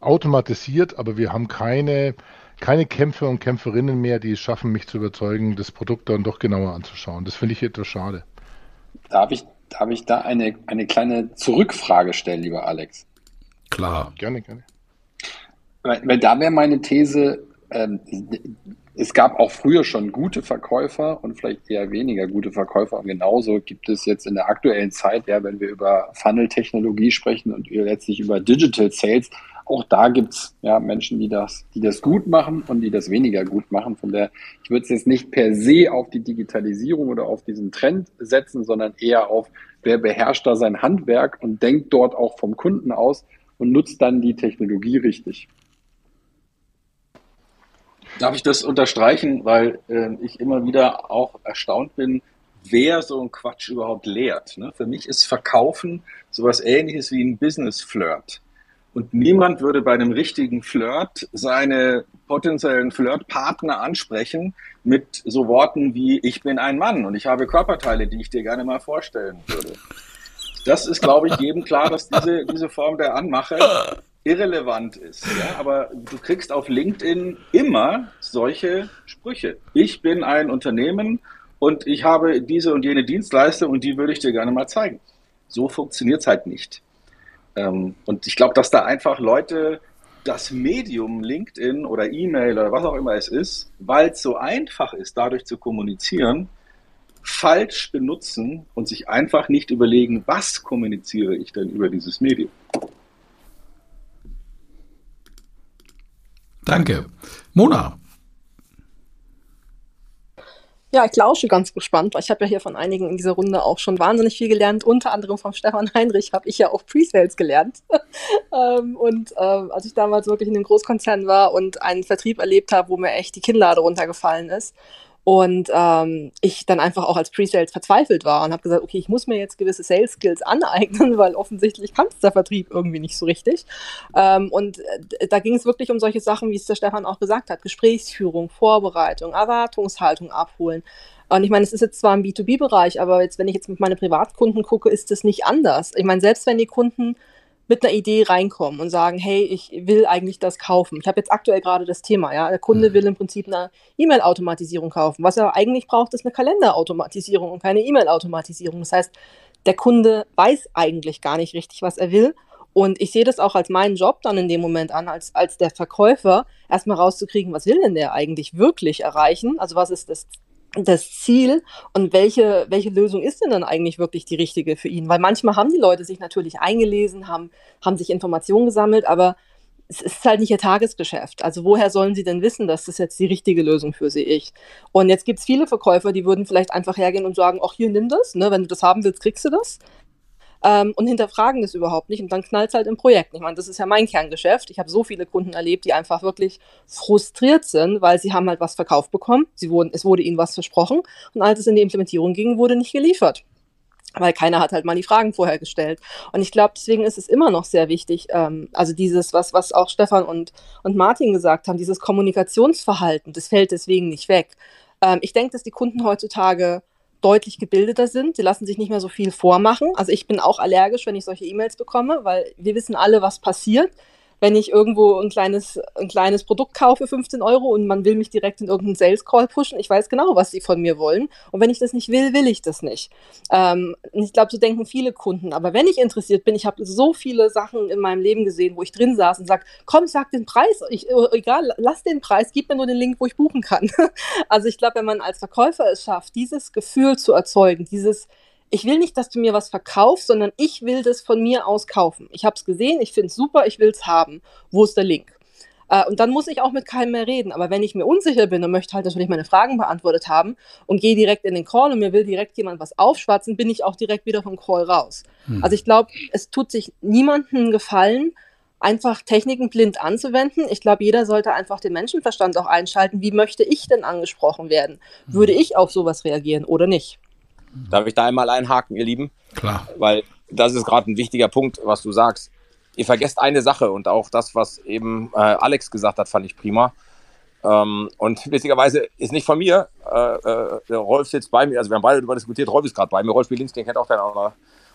automatisiert, 0.00 0.98
aber 0.98 1.16
wir 1.16 1.32
haben 1.32 1.48
keine, 1.48 2.14
keine 2.60 2.86
Kämpfer 2.86 3.28
und 3.28 3.40
Kämpferinnen 3.40 4.00
mehr, 4.00 4.18
die 4.18 4.32
es 4.32 4.40
schaffen, 4.40 4.72
mich 4.72 4.86
zu 4.86 4.98
überzeugen, 4.98 5.56
das 5.56 5.70
Produkt 5.70 6.08
dann 6.08 6.22
doch 6.22 6.38
genauer 6.38 6.74
anzuschauen. 6.74 7.24
Das 7.24 7.34
finde 7.34 7.52
ich 7.52 7.62
etwas 7.62 7.86
schade. 7.86 8.24
Darf 9.08 9.30
ich, 9.30 9.44
darf 9.68 9.88
ich 9.90 10.04
da 10.04 10.20
eine, 10.20 10.54
eine 10.66 10.86
kleine 10.86 11.34
Zurückfrage 11.34 12.12
stellen, 12.12 12.42
lieber 12.42 12.66
Alex? 12.66 13.06
Klar. 13.70 14.12
Gerne, 14.18 14.42
gerne. 14.42 14.64
Weil, 15.82 16.02
weil 16.04 16.18
da 16.18 16.38
wäre 16.38 16.50
meine 16.50 16.82
These, 16.82 17.42
ähm, 17.70 18.00
es 18.94 19.14
gab 19.14 19.38
auch 19.38 19.50
früher 19.50 19.84
schon 19.84 20.12
gute 20.12 20.42
Verkäufer 20.42 21.22
und 21.22 21.38
vielleicht 21.38 21.70
eher 21.70 21.90
weniger 21.90 22.26
gute 22.26 22.52
Verkäufer. 22.52 22.98
Und 22.98 23.06
genauso 23.06 23.60
gibt 23.60 23.88
es 23.88 24.04
jetzt 24.04 24.26
in 24.26 24.34
der 24.34 24.48
aktuellen 24.48 24.90
Zeit, 24.90 25.26
ja, 25.26 25.42
wenn 25.42 25.60
wir 25.60 25.68
über 25.68 26.10
Funnel-Technologie 26.14 27.10
sprechen 27.10 27.54
und 27.54 27.70
letztlich 27.70 28.20
über 28.20 28.40
Digital 28.40 28.90
Sales, 28.90 29.30
auch 29.64 29.84
da 29.84 30.08
gibt 30.08 30.34
es 30.34 30.56
ja, 30.62 30.80
Menschen, 30.80 31.20
die 31.20 31.28
das, 31.28 31.64
die 31.74 31.80
das 31.80 32.02
gut 32.02 32.26
machen 32.26 32.64
und 32.66 32.80
die 32.80 32.90
das 32.90 33.08
weniger 33.08 33.44
gut 33.44 33.70
machen. 33.70 33.96
Von 33.96 34.10
der, 34.10 34.32
ich 34.64 34.70
würde 34.70 34.82
es 34.82 34.88
jetzt 34.88 35.06
nicht 35.06 35.30
per 35.30 35.54
se 35.54 35.92
auf 35.92 36.10
die 36.10 36.20
Digitalisierung 36.20 37.08
oder 37.08 37.24
auf 37.24 37.44
diesen 37.44 37.70
Trend 37.70 38.08
setzen, 38.18 38.64
sondern 38.64 38.94
eher 38.98 39.30
auf, 39.30 39.48
wer 39.82 39.98
beherrscht 39.98 40.46
da 40.46 40.56
sein 40.56 40.82
Handwerk 40.82 41.38
und 41.40 41.62
denkt 41.62 41.92
dort 41.92 42.16
auch 42.16 42.36
vom 42.38 42.56
Kunden 42.56 42.90
aus 42.90 43.24
und 43.58 43.70
nutzt 43.70 44.02
dann 44.02 44.20
die 44.20 44.34
Technologie 44.34 44.96
richtig. 44.96 45.48
Darf 48.18 48.34
ich 48.34 48.42
das 48.42 48.62
unterstreichen, 48.62 49.44
weil 49.44 49.78
äh, 49.88 50.14
ich 50.20 50.40
immer 50.40 50.64
wieder 50.64 51.10
auch 51.10 51.40
erstaunt 51.44 51.96
bin, 51.96 52.22
wer 52.64 53.02
so 53.02 53.20
einen 53.20 53.30
Quatsch 53.30 53.68
überhaupt 53.68 54.06
lehrt. 54.06 54.58
Ne? 54.58 54.72
Für 54.76 54.86
mich 54.86 55.08
ist 55.08 55.24
Verkaufen 55.24 56.02
sowas 56.30 56.60
ähnliches 56.60 57.10
wie 57.10 57.22
ein 57.22 57.38
Business-Flirt. 57.38 58.40
Und 58.92 59.14
niemand 59.14 59.60
würde 59.60 59.82
bei 59.82 59.94
einem 59.94 60.10
richtigen 60.10 60.62
Flirt 60.62 61.28
seine 61.32 62.04
potenziellen 62.26 62.90
Flirtpartner 62.90 63.80
ansprechen 63.80 64.54
mit 64.82 65.22
so 65.24 65.46
Worten 65.46 65.94
wie 65.94 66.18
ich 66.20 66.42
bin 66.42 66.58
ein 66.58 66.76
Mann 66.76 67.04
und 67.04 67.14
ich 67.14 67.26
habe 67.26 67.46
Körperteile, 67.46 68.08
die 68.08 68.20
ich 68.20 68.30
dir 68.30 68.42
gerne 68.42 68.64
mal 68.64 68.80
vorstellen 68.80 69.38
würde. 69.46 69.74
Das 70.64 70.86
ist, 70.86 71.00
glaube 71.00 71.28
ich, 71.28 71.36
jedem 71.36 71.64
klar, 71.64 71.88
dass 71.88 72.08
diese, 72.08 72.44
diese 72.46 72.68
Form 72.68 72.98
der 72.98 73.14
Anmache 73.14 73.58
irrelevant 74.24 74.96
ist. 74.96 75.26
Ja? 75.26 75.58
Aber 75.58 75.90
du 75.94 76.18
kriegst 76.18 76.52
auf 76.52 76.68
LinkedIn 76.68 77.36
immer 77.52 78.08
solche 78.20 78.90
Sprüche. 79.06 79.58
Ich 79.72 80.02
bin 80.02 80.24
ein 80.24 80.50
Unternehmen 80.50 81.20
und 81.58 81.86
ich 81.86 82.04
habe 82.04 82.42
diese 82.42 82.74
und 82.74 82.84
jene 82.84 83.04
Dienstleistung 83.04 83.70
und 83.70 83.84
die 83.84 83.96
würde 83.96 84.12
ich 84.12 84.18
dir 84.18 84.32
gerne 84.32 84.52
mal 84.52 84.66
zeigen. 84.66 85.00
So 85.48 85.68
funktioniert 85.68 86.20
es 86.20 86.26
halt 86.26 86.46
nicht. 86.46 86.82
Ähm, 87.56 87.94
und 88.06 88.26
ich 88.26 88.36
glaube, 88.36 88.54
dass 88.54 88.70
da 88.70 88.84
einfach 88.84 89.18
Leute 89.18 89.80
das 90.24 90.50
Medium 90.50 91.22
LinkedIn 91.22 91.86
oder 91.86 92.12
E-Mail 92.12 92.52
oder 92.52 92.72
was 92.72 92.84
auch 92.84 92.94
immer 92.94 93.14
es 93.14 93.28
ist, 93.28 93.70
weil 93.78 94.10
es 94.10 94.22
so 94.22 94.36
einfach 94.36 94.92
ist, 94.92 95.16
dadurch 95.16 95.46
zu 95.46 95.56
kommunizieren, 95.56 96.48
falsch 97.22 97.90
benutzen 97.90 98.66
und 98.74 98.86
sich 98.88 99.08
einfach 99.08 99.48
nicht 99.48 99.70
überlegen, 99.70 100.22
was 100.26 100.62
kommuniziere 100.62 101.36
ich 101.36 101.52
denn 101.52 101.70
über 101.70 101.88
dieses 101.88 102.20
Medium. 102.20 102.50
Danke. 106.70 107.06
Mona, 107.52 107.98
ja, 110.92 111.04
ich 111.04 111.14
lausche 111.14 111.46
ganz 111.46 111.72
gespannt, 111.72 112.14
weil 112.14 112.22
ich 112.22 112.30
habe 112.30 112.44
ja 112.44 112.48
hier 112.48 112.60
von 112.60 112.74
einigen 112.74 113.08
in 113.08 113.16
dieser 113.16 113.32
Runde 113.32 113.62
auch 113.62 113.78
schon 113.78 114.00
wahnsinnig 114.00 114.36
viel 114.36 114.48
gelernt. 114.48 114.82
Unter 114.82 115.12
anderem 115.12 115.38
vom 115.38 115.52
Stefan 115.52 115.90
Heinrich 115.94 116.32
habe 116.32 116.48
ich 116.48 116.58
ja 116.58 116.72
auch 116.72 116.84
Pre-Sales 116.84 117.36
gelernt. 117.36 117.78
ähm, 118.52 118.96
und 118.96 119.32
ähm, 119.36 119.70
als 119.70 119.84
ich 119.84 119.94
damals 119.94 120.26
wirklich 120.26 120.48
in 120.48 120.56
einem 120.56 120.64
Großkonzern 120.64 121.28
war 121.28 121.52
und 121.52 121.80
einen 121.82 122.02
Vertrieb 122.02 122.40
erlebt 122.40 122.72
habe, 122.72 122.88
wo 122.88 122.96
mir 122.96 123.12
echt 123.12 123.36
die 123.36 123.40
Kinnlade 123.40 123.80
runtergefallen 123.80 124.48
ist 124.48 124.74
und 125.24 125.70
ähm, 125.72 126.32
ich 126.40 126.64
dann 126.66 126.80
einfach 126.80 127.04
auch 127.04 127.16
als 127.16 127.30
Pre-Sales 127.30 127.72
verzweifelt 127.72 128.24
war 128.24 128.44
und 128.44 128.52
habe 128.52 128.62
gesagt, 128.62 128.82
okay, 128.82 128.98
ich 128.98 129.08
muss 129.08 129.26
mir 129.26 129.36
jetzt 129.36 129.58
gewisse 129.58 129.82
Sales-Skills 129.82 130.42
aneignen, 130.42 131.18
weil 131.18 131.34
offensichtlich 131.34 131.92
kann 131.94 132.06
es 132.08 132.18
der 132.20 132.32
Vertrieb 132.32 132.68
irgendwie 132.70 133.00
nicht 133.00 133.16
so 133.16 133.26
richtig. 133.26 133.66
Ähm, 134.16 134.50
und 134.50 134.78
äh, 134.78 135.28
da 135.28 135.38
ging 135.38 135.54
es 135.54 135.66
wirklich 135.66 135.90
um 135.90 136.00
solche 136.00 136.20
Sachen, 136.20 136.50
wie 136.50 136.56
es 136.56 136.64
der 136.64 136.74
Stefan 136.74 137.04
auch 137.04 137.18
gesagt 137.18 137.50
hat, 137.50 137.62
Gesprächsführung, 137.62 138.48
Vorbereitung, 138.48 139.32
Erwartungshaltung 139.32 140.30
abholen. 140.30 140.82
Und 141.28 141.44
ich 141.44 141.50
meine, 141.50 141.62
es 141.62 141.72
ist 141.72 141.80
jetzt 141.80 142.00
zwar 142.00 142.14
im 142.14 142.22
B2B-Bereich, 142.22 143.00
aber 143.00 143.22
jetzt, 143.22 143.38
wenn 143.38 143.46
ich 143.46 143.54
jetzt 143.54 143.68
mit 143.68 143.78
meinen 143.78 143.96
Privatkunden 143.96 144.62
gucke, 144.64 144.88
ist 144.88 145.10
das 145.12 145.22
nicht 145.22 145.44
anders. 145.44 145.92
Ich 145.94 146.04
meine, 146.04 146.20
selbst 146.20 146.46
wenn 146.46 146.58
die 146.58 146.66
Kunden 146.66 147.14
mit 147.70 147.84
einer 147.84 147.94
Idee 147.94 148.24
reinkommen 148.24 148.80
und 148.80 148.90
sagen, 148.90 149.16
hey, 149.16 149.44
ich 149.44 149.70
will 149.72 150.04
eigentlich 150.04 150.40
das 150.40 150.58
kaufen. 150.58 150.98
Ich 151.00 151.06
habe 151.06 151.20
jetzt 151.20 151.30
aktuell 151.30 151.60
gerade 151.60 151.84
das 151.84 152.02
Thema, 152.02 152.34
ja, 152.34 152.50
der 152.50 152.58
Kunde 152.58 152.90
mhm. 152.90 152.94
will 152.94 153.06
im 153.06 153.14
Prinzip 153.14 153.46
eine 153.46 153.70
E-Mail-Automatisierung 153.96 154.90
kaufen. 154.90 155.22
Was 155.22 155.36
er 155.36 155.54
eigentlich 155.54 155.86
braucht, 155.86 156.12
ist 156.12 156.26
eine 156.26 156.32
Kalenderautomatisierung 156.32 157.52
und 157.52 157.62
keine 157.62 157.80
E-Mail-Automatisierung. 157.80 158.80
Das 158.80 158.90
heißt, 158.90 159.12
der 159.66 159.74
Kunde 159.74 160.26
weiß 160.34 160.70
eigentlich 160.74 161.20
gar 161.20 161.36
nicht 161.36 161.54
richtig, 161.54 161.80
was 161.80 161.96
er 161.96 162.10
will. 162.10 162.34
Und 162.72 163.00
ich 163.00 163.12
sehe 163.12 163.24
das 163.24 163.38
auch 163.38 163.54
als 163.54 163.68
meinen 163.68 163.94
Job 163.94 164.20
dann 164.22 164.36
in 164.36 164.48
dem 164.48 164.60
Moment 164.60 164.90
an, 164.90 165.06
als, 165.06 165.32
als 165.36 165.56
der 165.56 165.70
Verkäufer, 165.70 166.46
erstmal 166.68 166.96
rauszukriegen, 166.96 167.52
was 167.52 167.66
will 167.66 167.80
denn 167.80 167.94
der 167.94 168.14
eigentlich 168.14 168.56
wirklich 168.56 169.04
erreichen? 169.04 169.60
Also 169.60 169.76
was 169.76 169.90
ist 169.90 170.10
das 170.10 170.26
das 170.74 171.10
Ziel 171.10 171.62
und 171.94 172.12
welche, 172.12 172.66
welche 172.68 172.90
Lösung 172.90 173.22
ist 173.22 173.42
denn 173.42 173.50
dann 173.50 173.64
eigentlich 173.64 173.98
wirklich 173.98 174.24
die 174.24 174.36
richtige 174.36 174.76
für 174.76 174.88
ihn? 174.88 175.08
Weil 175.08 175.18
manchmal 175.18 175.56
haben 175.56 175.70
die 175.70 175.78
Leute 175.78 176.04
sich 176.04 176.20
natürlich 176.20 176.60
eingelesen, 176.60 177.28
haben, 177.28 177.50
haben 177.84 177.96
sich 177.96 178.10
Informationen 178.10 178.66
gesammelt, 178.66 179.06
aber 179.06 179.36
es 179.88 180.00
ist 180.00 180.24
halt 180.24 180.38
nicht 180.38 180.50
ihr 180.50 180.58
Tagesgeschäft. 180.58 181.42
Also 181.42 181.64
woher 181.64 181.90
sollen 181.90 182.14
sie 182.14 182.22
denn 182.22 182.42
wissen, 182.42 182.68
dass 182.68 182.84
das 182.84 182.98
jetzt 182.98 183.18
die 183.18 183.26
richtige 183.26 183.62
Lösung 183.62 183.92
für 183.92 184.10
sie 184.10 184.22
ist? 184.22 184.52
Und 184.92 185.08
jetzt 185.08 185.24
gibt 185.24 185.40
es 185.40 185.44
viele 185.44 185.66
Verkäufer, 185.66 186.12
die 186.12 186.24
würden 186.24 186.46
vielleicht 186.46 186.72
einfach 186.72 186.96
hergehen 186.96 187.26
und 187.26 187.34
sagen, 187.34 187.58
ach 187.62 187.72
hier, 187.74 187.90
nimm 187.90 188.08
das, 188.08 188.36
ne? 188.36 188.52
wenn 188.52 188.62
du 188.62 188.68
das 188.68 188.84
haben 188.84 189.02
willst, 189.02 189.20
kriegst 189.20 189.44
du 189.44 189.50
das 189.50 189.80
ähm, 190.64 190.92
und 190.96 191.06
hinterfragen 191.06 191.62
das 191.62 191.74
überhaupt 191.74 192.08
nicht 192.08 192.22
und 192.22 192.30
dann 192.30 192.42
knallt 192.42 192.68
es 192.68 192.74
halt 192.74 192.86
im 192.86 192.96
Projekt. 192.96 193.34
Ich 193.34 193.40
meine, 193.40 193.54
das 193.54 193.68
ist 193.68 193.78
ja 193.78 193.86
mein 193.86 194.06
Kerngeschäft. 194.06 194.70
Ich 194.70 194.78
habe 194.78 194.90
so 194.90 195.04
viele 195.04 195.26
Kunden 195.26 195.52
erlebt, 195.52 195.84
die 195.84 195.92
einfach 195.92 196.22
wirklich 196.22 196.60
frustriert 196.86 197.64
sind, 197.64 198.00
weil 198.00 198.18
sie 198.18 198.32
haben 198.32 198.48
halt 198.48 198.60
was 198.60 198.74
verkauft 198.74 199.10
bekommen, 199.10 199.46
sie 199.54 199.70
wurden, 199.70 199.90
es 199.92 200.04
wurde 200.04 200.22
ihnen 200.22 200.38
was 200.38 200.54
versprochen 200.54 201.02
und 201.34 201.42
als 201.42 201.60
es 201.60 201.66
in 201.66 201.76
die 201.76 201.82
Implementierung 201.82 202.34
ging, 202.34 202.58
wurde 202.58 202.76
nicht 202.76 202.92
geliefert 202.92 203.44
weil 204.14 204.32
keiner 204.32 204.60
hat 204.60 204.72
halt 204.72 204.84
mal 204.84 204.96
die 204.96 205.02
Fragen 205.02 205.32
vorher 205.32 205.58
gestellt. 205.58 206.00
Und 206.32 206.40
ich 206.40 206.50
glaube, 206.50 206.74
deswegen 206.76 207.04
ist 207.04 207.18
es 207.18 207.28
immer 207.28 207.50
noch 207.50 207.64
sehr 207.64 207.88
wichtig, 207.88 208.26
ähm, 208.30 208.68
also 208.72 208.92
dieses, 208.92 209.32
was, 209.32 209.52
was 209.52 209.72
auch 209.72 209.88
Stefan 209.88 210.24
und, 210.24 210.52
und 210.82 210.96
Martin 210.96 211.32
gesagt 211.32 211.68
haben, 211.68 211.78
dieses 211.78 212.00
Kommunikationsverhalten, 212.00 213.32
das 213.32 213.48
fällt 213.48 213.70
deswegen 213.70 214.08
nicht 214.08 214.28
weg. 214.28 214.56
Ähm, 215.00 215.18
ich 215.22 215.32
denke, 215.32 215.52
dass 215.52 215.62
die 215.62 215.70
Kunden 215.70 216.04
heutzutage 216.04 216.82
deutlich 217.20 217.58
gebildeter 217.58 218.08
sind. 218.08 218.36
Sie 218.36 218.42
lassen 218.42 218.66
sich 218.66 218.78
nicht 218.78 218.90
mehr 218.90 219.00
so 219.00 219.08
viel 219.08 219.30
vormachen. 219.30 219.92
Also 219.96 220.12
ich 220.12 220.26
bin 220.26 220.40
auch 220.40 220.58
allergisch, 220.58 221.06
wenn 221.06 221.16
ich 221.16 221.24
solche 221.24 221.44
E-Mails 221.44 221.76
bekomme, 221.76 222.20
weil 222.22 222.52
wir 222.56 222.74
wissen 222.74 222.94
alle, 222.94 223.22
was 223.22 223.38
passiert 223.38 223.90
wenn 224.40 224.56
ich 224.56 224.70
irgendwo 224.70 225.20
ein 225.20 225.28
kleines, 225.28 225.78
ein 225.94 226.08
kleines 226.08 226.44
Produkt 226.44 226.74
kaufe, 226.74 227.06
15 227.06 227.42
Euro, 227.42 227.68
und 227.68 227.86
man 227.86 228.04
will 228.04 228.16
mich 228.16 228.30
direkt 228.30 228.60
in 228.60 228.68
irgendeinen 228.68 228.96
Sales 228.96 229.24
Call 229.24 229.46
pushen, 229.46 229.78
ich 229.78 229.88
weiß 229.88 230.08
genau, 230.08 230.34
was 230.34 230.50
sie 230.50 230.60
von 230.60 230.80
mir 230.80 230.98
wollen. 230.98 231.28
Und 231.52 231.60
wenn 231.60 231.70
ich 231.70 231.78
das 231.78 231.92
nicht 231.92 232.08
will, 232.08 232.32
will 232.32 232.46
ich 232.46 232.62
das 232.62 232.82
nicht. 232.82 233.10
Ähm, 233.50 233.94
ich 234.12 234.32
glaube, 234.32 234.50
so 234.50 234.58
denken 234.58 234.86
viele 234.86 235.12
Kunden. 235.12 235.52
Aber 235.52 235.72
wenn 235.74 235.86
ich 235.86 235.98
interessiert 235.98 236.44
bin, 236.44 236.54
ich 236.54 236.66
habe 236.66 236.84
so 236.84 237.12
viele 237.12 237.50
Sachen 237.50 237.90
in 237.90 237.98
meinem 237.98 238.20
Leben 238.20 238.44
gesehen, 238.44 238.76
wo 238.76 238.82
ich 238.82 238.92
drin 238.92 239.14
saß 239.14 239.38
und 239.40 239.46
sage, 239.46 239.64
komm, 239.84 240.06
sag 240.06 240.30
den 240.30 240.46
Preis, 240.46 240.80
ich, 240.88 241.08
äh, 241.08 241.14
egal, 241.32 241.72
lass 241.76 242.02
den 242.02 242.20
Preis, 242.20 242.50
gib 242.52 242.68
mir 242.68 242.76
nur 242.76 242.86
den 242.86 242.96
Link, 242.96 243.16
wo 243.20 243.26
ich 243.26 243.36
buchen 243.36 243.60
kann. 243.60 243.90
also 244.48 244.68
ich 244.68 244.78
glaube, 244.78 244.96
wenn 244.96 245.04
man 245.04 245.20
als 245.20 245.38
Verkäufer 245.38 245.90
es 245.92 246.02
schafft, 246.02 246.34
dieses 246.34 246.72
Gefühl 246.72 247.18
zu 247.18 247.32
erzeugen, 247.32 247.84
dieses 247.84 248.26
ich 248.70 248.84
will 248.84 248.98
nicht, 248.98 249.16
dass 249.16 249.28
du 249.28 249.40
mir 249.40 249.52
was 249.52 249.68
verkaufst, 249.68 250.28
sondern 250.28 250.52
ich 250.56 250.82
will 250.82 251.02
das 251.02 251.20
von 251.20 251.42
mir 251.42 251.66
aus 251.66 251.86
kaufen. 251.86 252.28
Ich 252.32 252.44
habe 252.44 252.54
es 252.54 252.64
gesehen, 252.64 253.00
ich 253.00 253.12
finde 253.12 253.26
es 253.26 253.34
super, 253.34 253.66
ich 253.66 253.78
will 253.78 253.90
es 253.90 254.06
haben. 254.06 254.42
Wo 254.70 254.84
ist 254.84 254.96
der 254.96 255.04
Link? 255.04 255.36
Äh, 255.88 256.04
und 256.06 256.20
dann 256.20 256.30
muss 256.30 256.46
ich 256.46 256.60
auch 256.62 256.72
mit 256.72 256.86
keinem 256.86 257.12
mehr 257.12 257.26
reden. 257.26 257.52
Aber 257.52 257.68
wenn 257.68 257.82
ich 257.82 257.94
mir 257.94 258.06
unsicher 258.06 258.46
bin 258.46 258.64
und 258.64 258.70
möchte 258.70 258.94
halt 258.94 259.04
natürlich 259.04 259.28
meine 259.28 259.44
Fragen 259.44 259.76
beantwortet 259.76 260.28
haben 260.28 260.56
und 260.86 261.00
gehe 261.00 261.16
direkt 261.16 261.44
in 261.44 261.54
den 261.54 261.64
Call 261.64 261.92
und 261.92 261.98
mir 261.98 262.12
will 262.12 262.24
direkt 262.24 262.56
jemand 262.56 262.80
was 262.80 262.96
aufschwatzen, 262.96 263.56
bin 263.56 263.68
ich 263.68 263.84
auch 263.84 263.96
direkt 263.96 264.24
wieder 264.24 264.42
vom 264.42 264.56
Call 264.56 264.84
raus. 264.84 265.24
Hm. 265.46 265.62
Also 265.62 265.74
ich 265.74 265.84
glaube, 265.84 266.10
es 266.32 266.50
tut 266.50 266.70
sich 266.70 266.92
niemandem 267.00 267.72
gefallen, 267.72 268.32
einfach 268.78 269.20
Techniken 269.22 269.68
blind 269.68 270.00
anzuwenden. 270.00 270.66
Ich 270.70 270.80
glaube, 270.80 271.04
jeder 271.04 271.26
sollte 271.26 271.52
einfach 271.52 271.80
den 271.80 271.92
Menschenverstand 271.92 272.56
auch 272.56 272.66
einschalten. 272.66 273.20
Wie 273.20 273.32
möchte 273.32 273.64
ich 273.64 273.88
denn 273.88 274.04
angesprochen 274.04 274.70
werden? 274.70 275.00
Würde 275.26 275.52
hm. 275.52 275.60
ich 275.60 275.76
auf 275.76 275.90
sowas 275.90 276.24
reagieren 276.24 276.64
oder 276.64 276.86
nicht? 276.86 277.18
Darf 277.90 278.06
ich 278.06 278.14
da 278.14 278.26
einmal 278.26 278.50
einhaken, 278.50 278.96
ihr 278.96 279.04
Lieben? 279.04 279.30
Klar. 279.54 279.86
Weil 279.96 280.22
das 280.50 280.74
ist 280.74 280.84
gerade 280.84 281.10
ein 281.10 281.16
wichtiger 281.16 281.48
Punkt, 281.48 281.80
was 281.84 282.02
du 282.02 282.12
sagst. 282.12 282.50
Ihr 282.96 283.04
vergesst 283.04 283.38
eine 283.38 283.62
Sache 283.62 283.90
und 283.90 284.08
auch 284.08 284.30
das, 284.30 284.54
was 284.54 284.78
eben 284.78 285.30
äh, 285.34 285.38
Alex 285.38 285.90
gesagt 285.90 286.18
hat, 286.18 286.28
fand 286.28 286.46
ich 286.46 286.56
prima. 286.56 286.92
Ähm, 287.62 288.08
und 288.18 288.50
witzigerweise 288.50 289.08
ist 289.18 289.32
nicht 289.32 289.46
von 289.46 289.58
mir. 289.58 289.88
Äh, 290.10 290.34
äh, 290.34 290.80
der 290.88 290.98
Rolf 290.98 291.28
sitzt 291.28 291.50
bei 291.50 291.66
mir, 291.66 291.78
also 291.78 291.90
wir 291.90 291.96
haben 291.96 292.02
beide 292.02 292.20
darüber 292.20 292.34
diskutiert. 292.34 292.68
Rolf 292.68 292.86
ist 292.86 292.94
gerade 292.94 293.10
bei 293.10 293.22
mir. 293.22 293.30
Rolf 293.30 293.48
Bielinski, 293.48 293.80
den 293.80 293.86
kennt 293.86 293.96
auch 293.96 294.06
der 294.06 294.22
auch. 294.22 294.52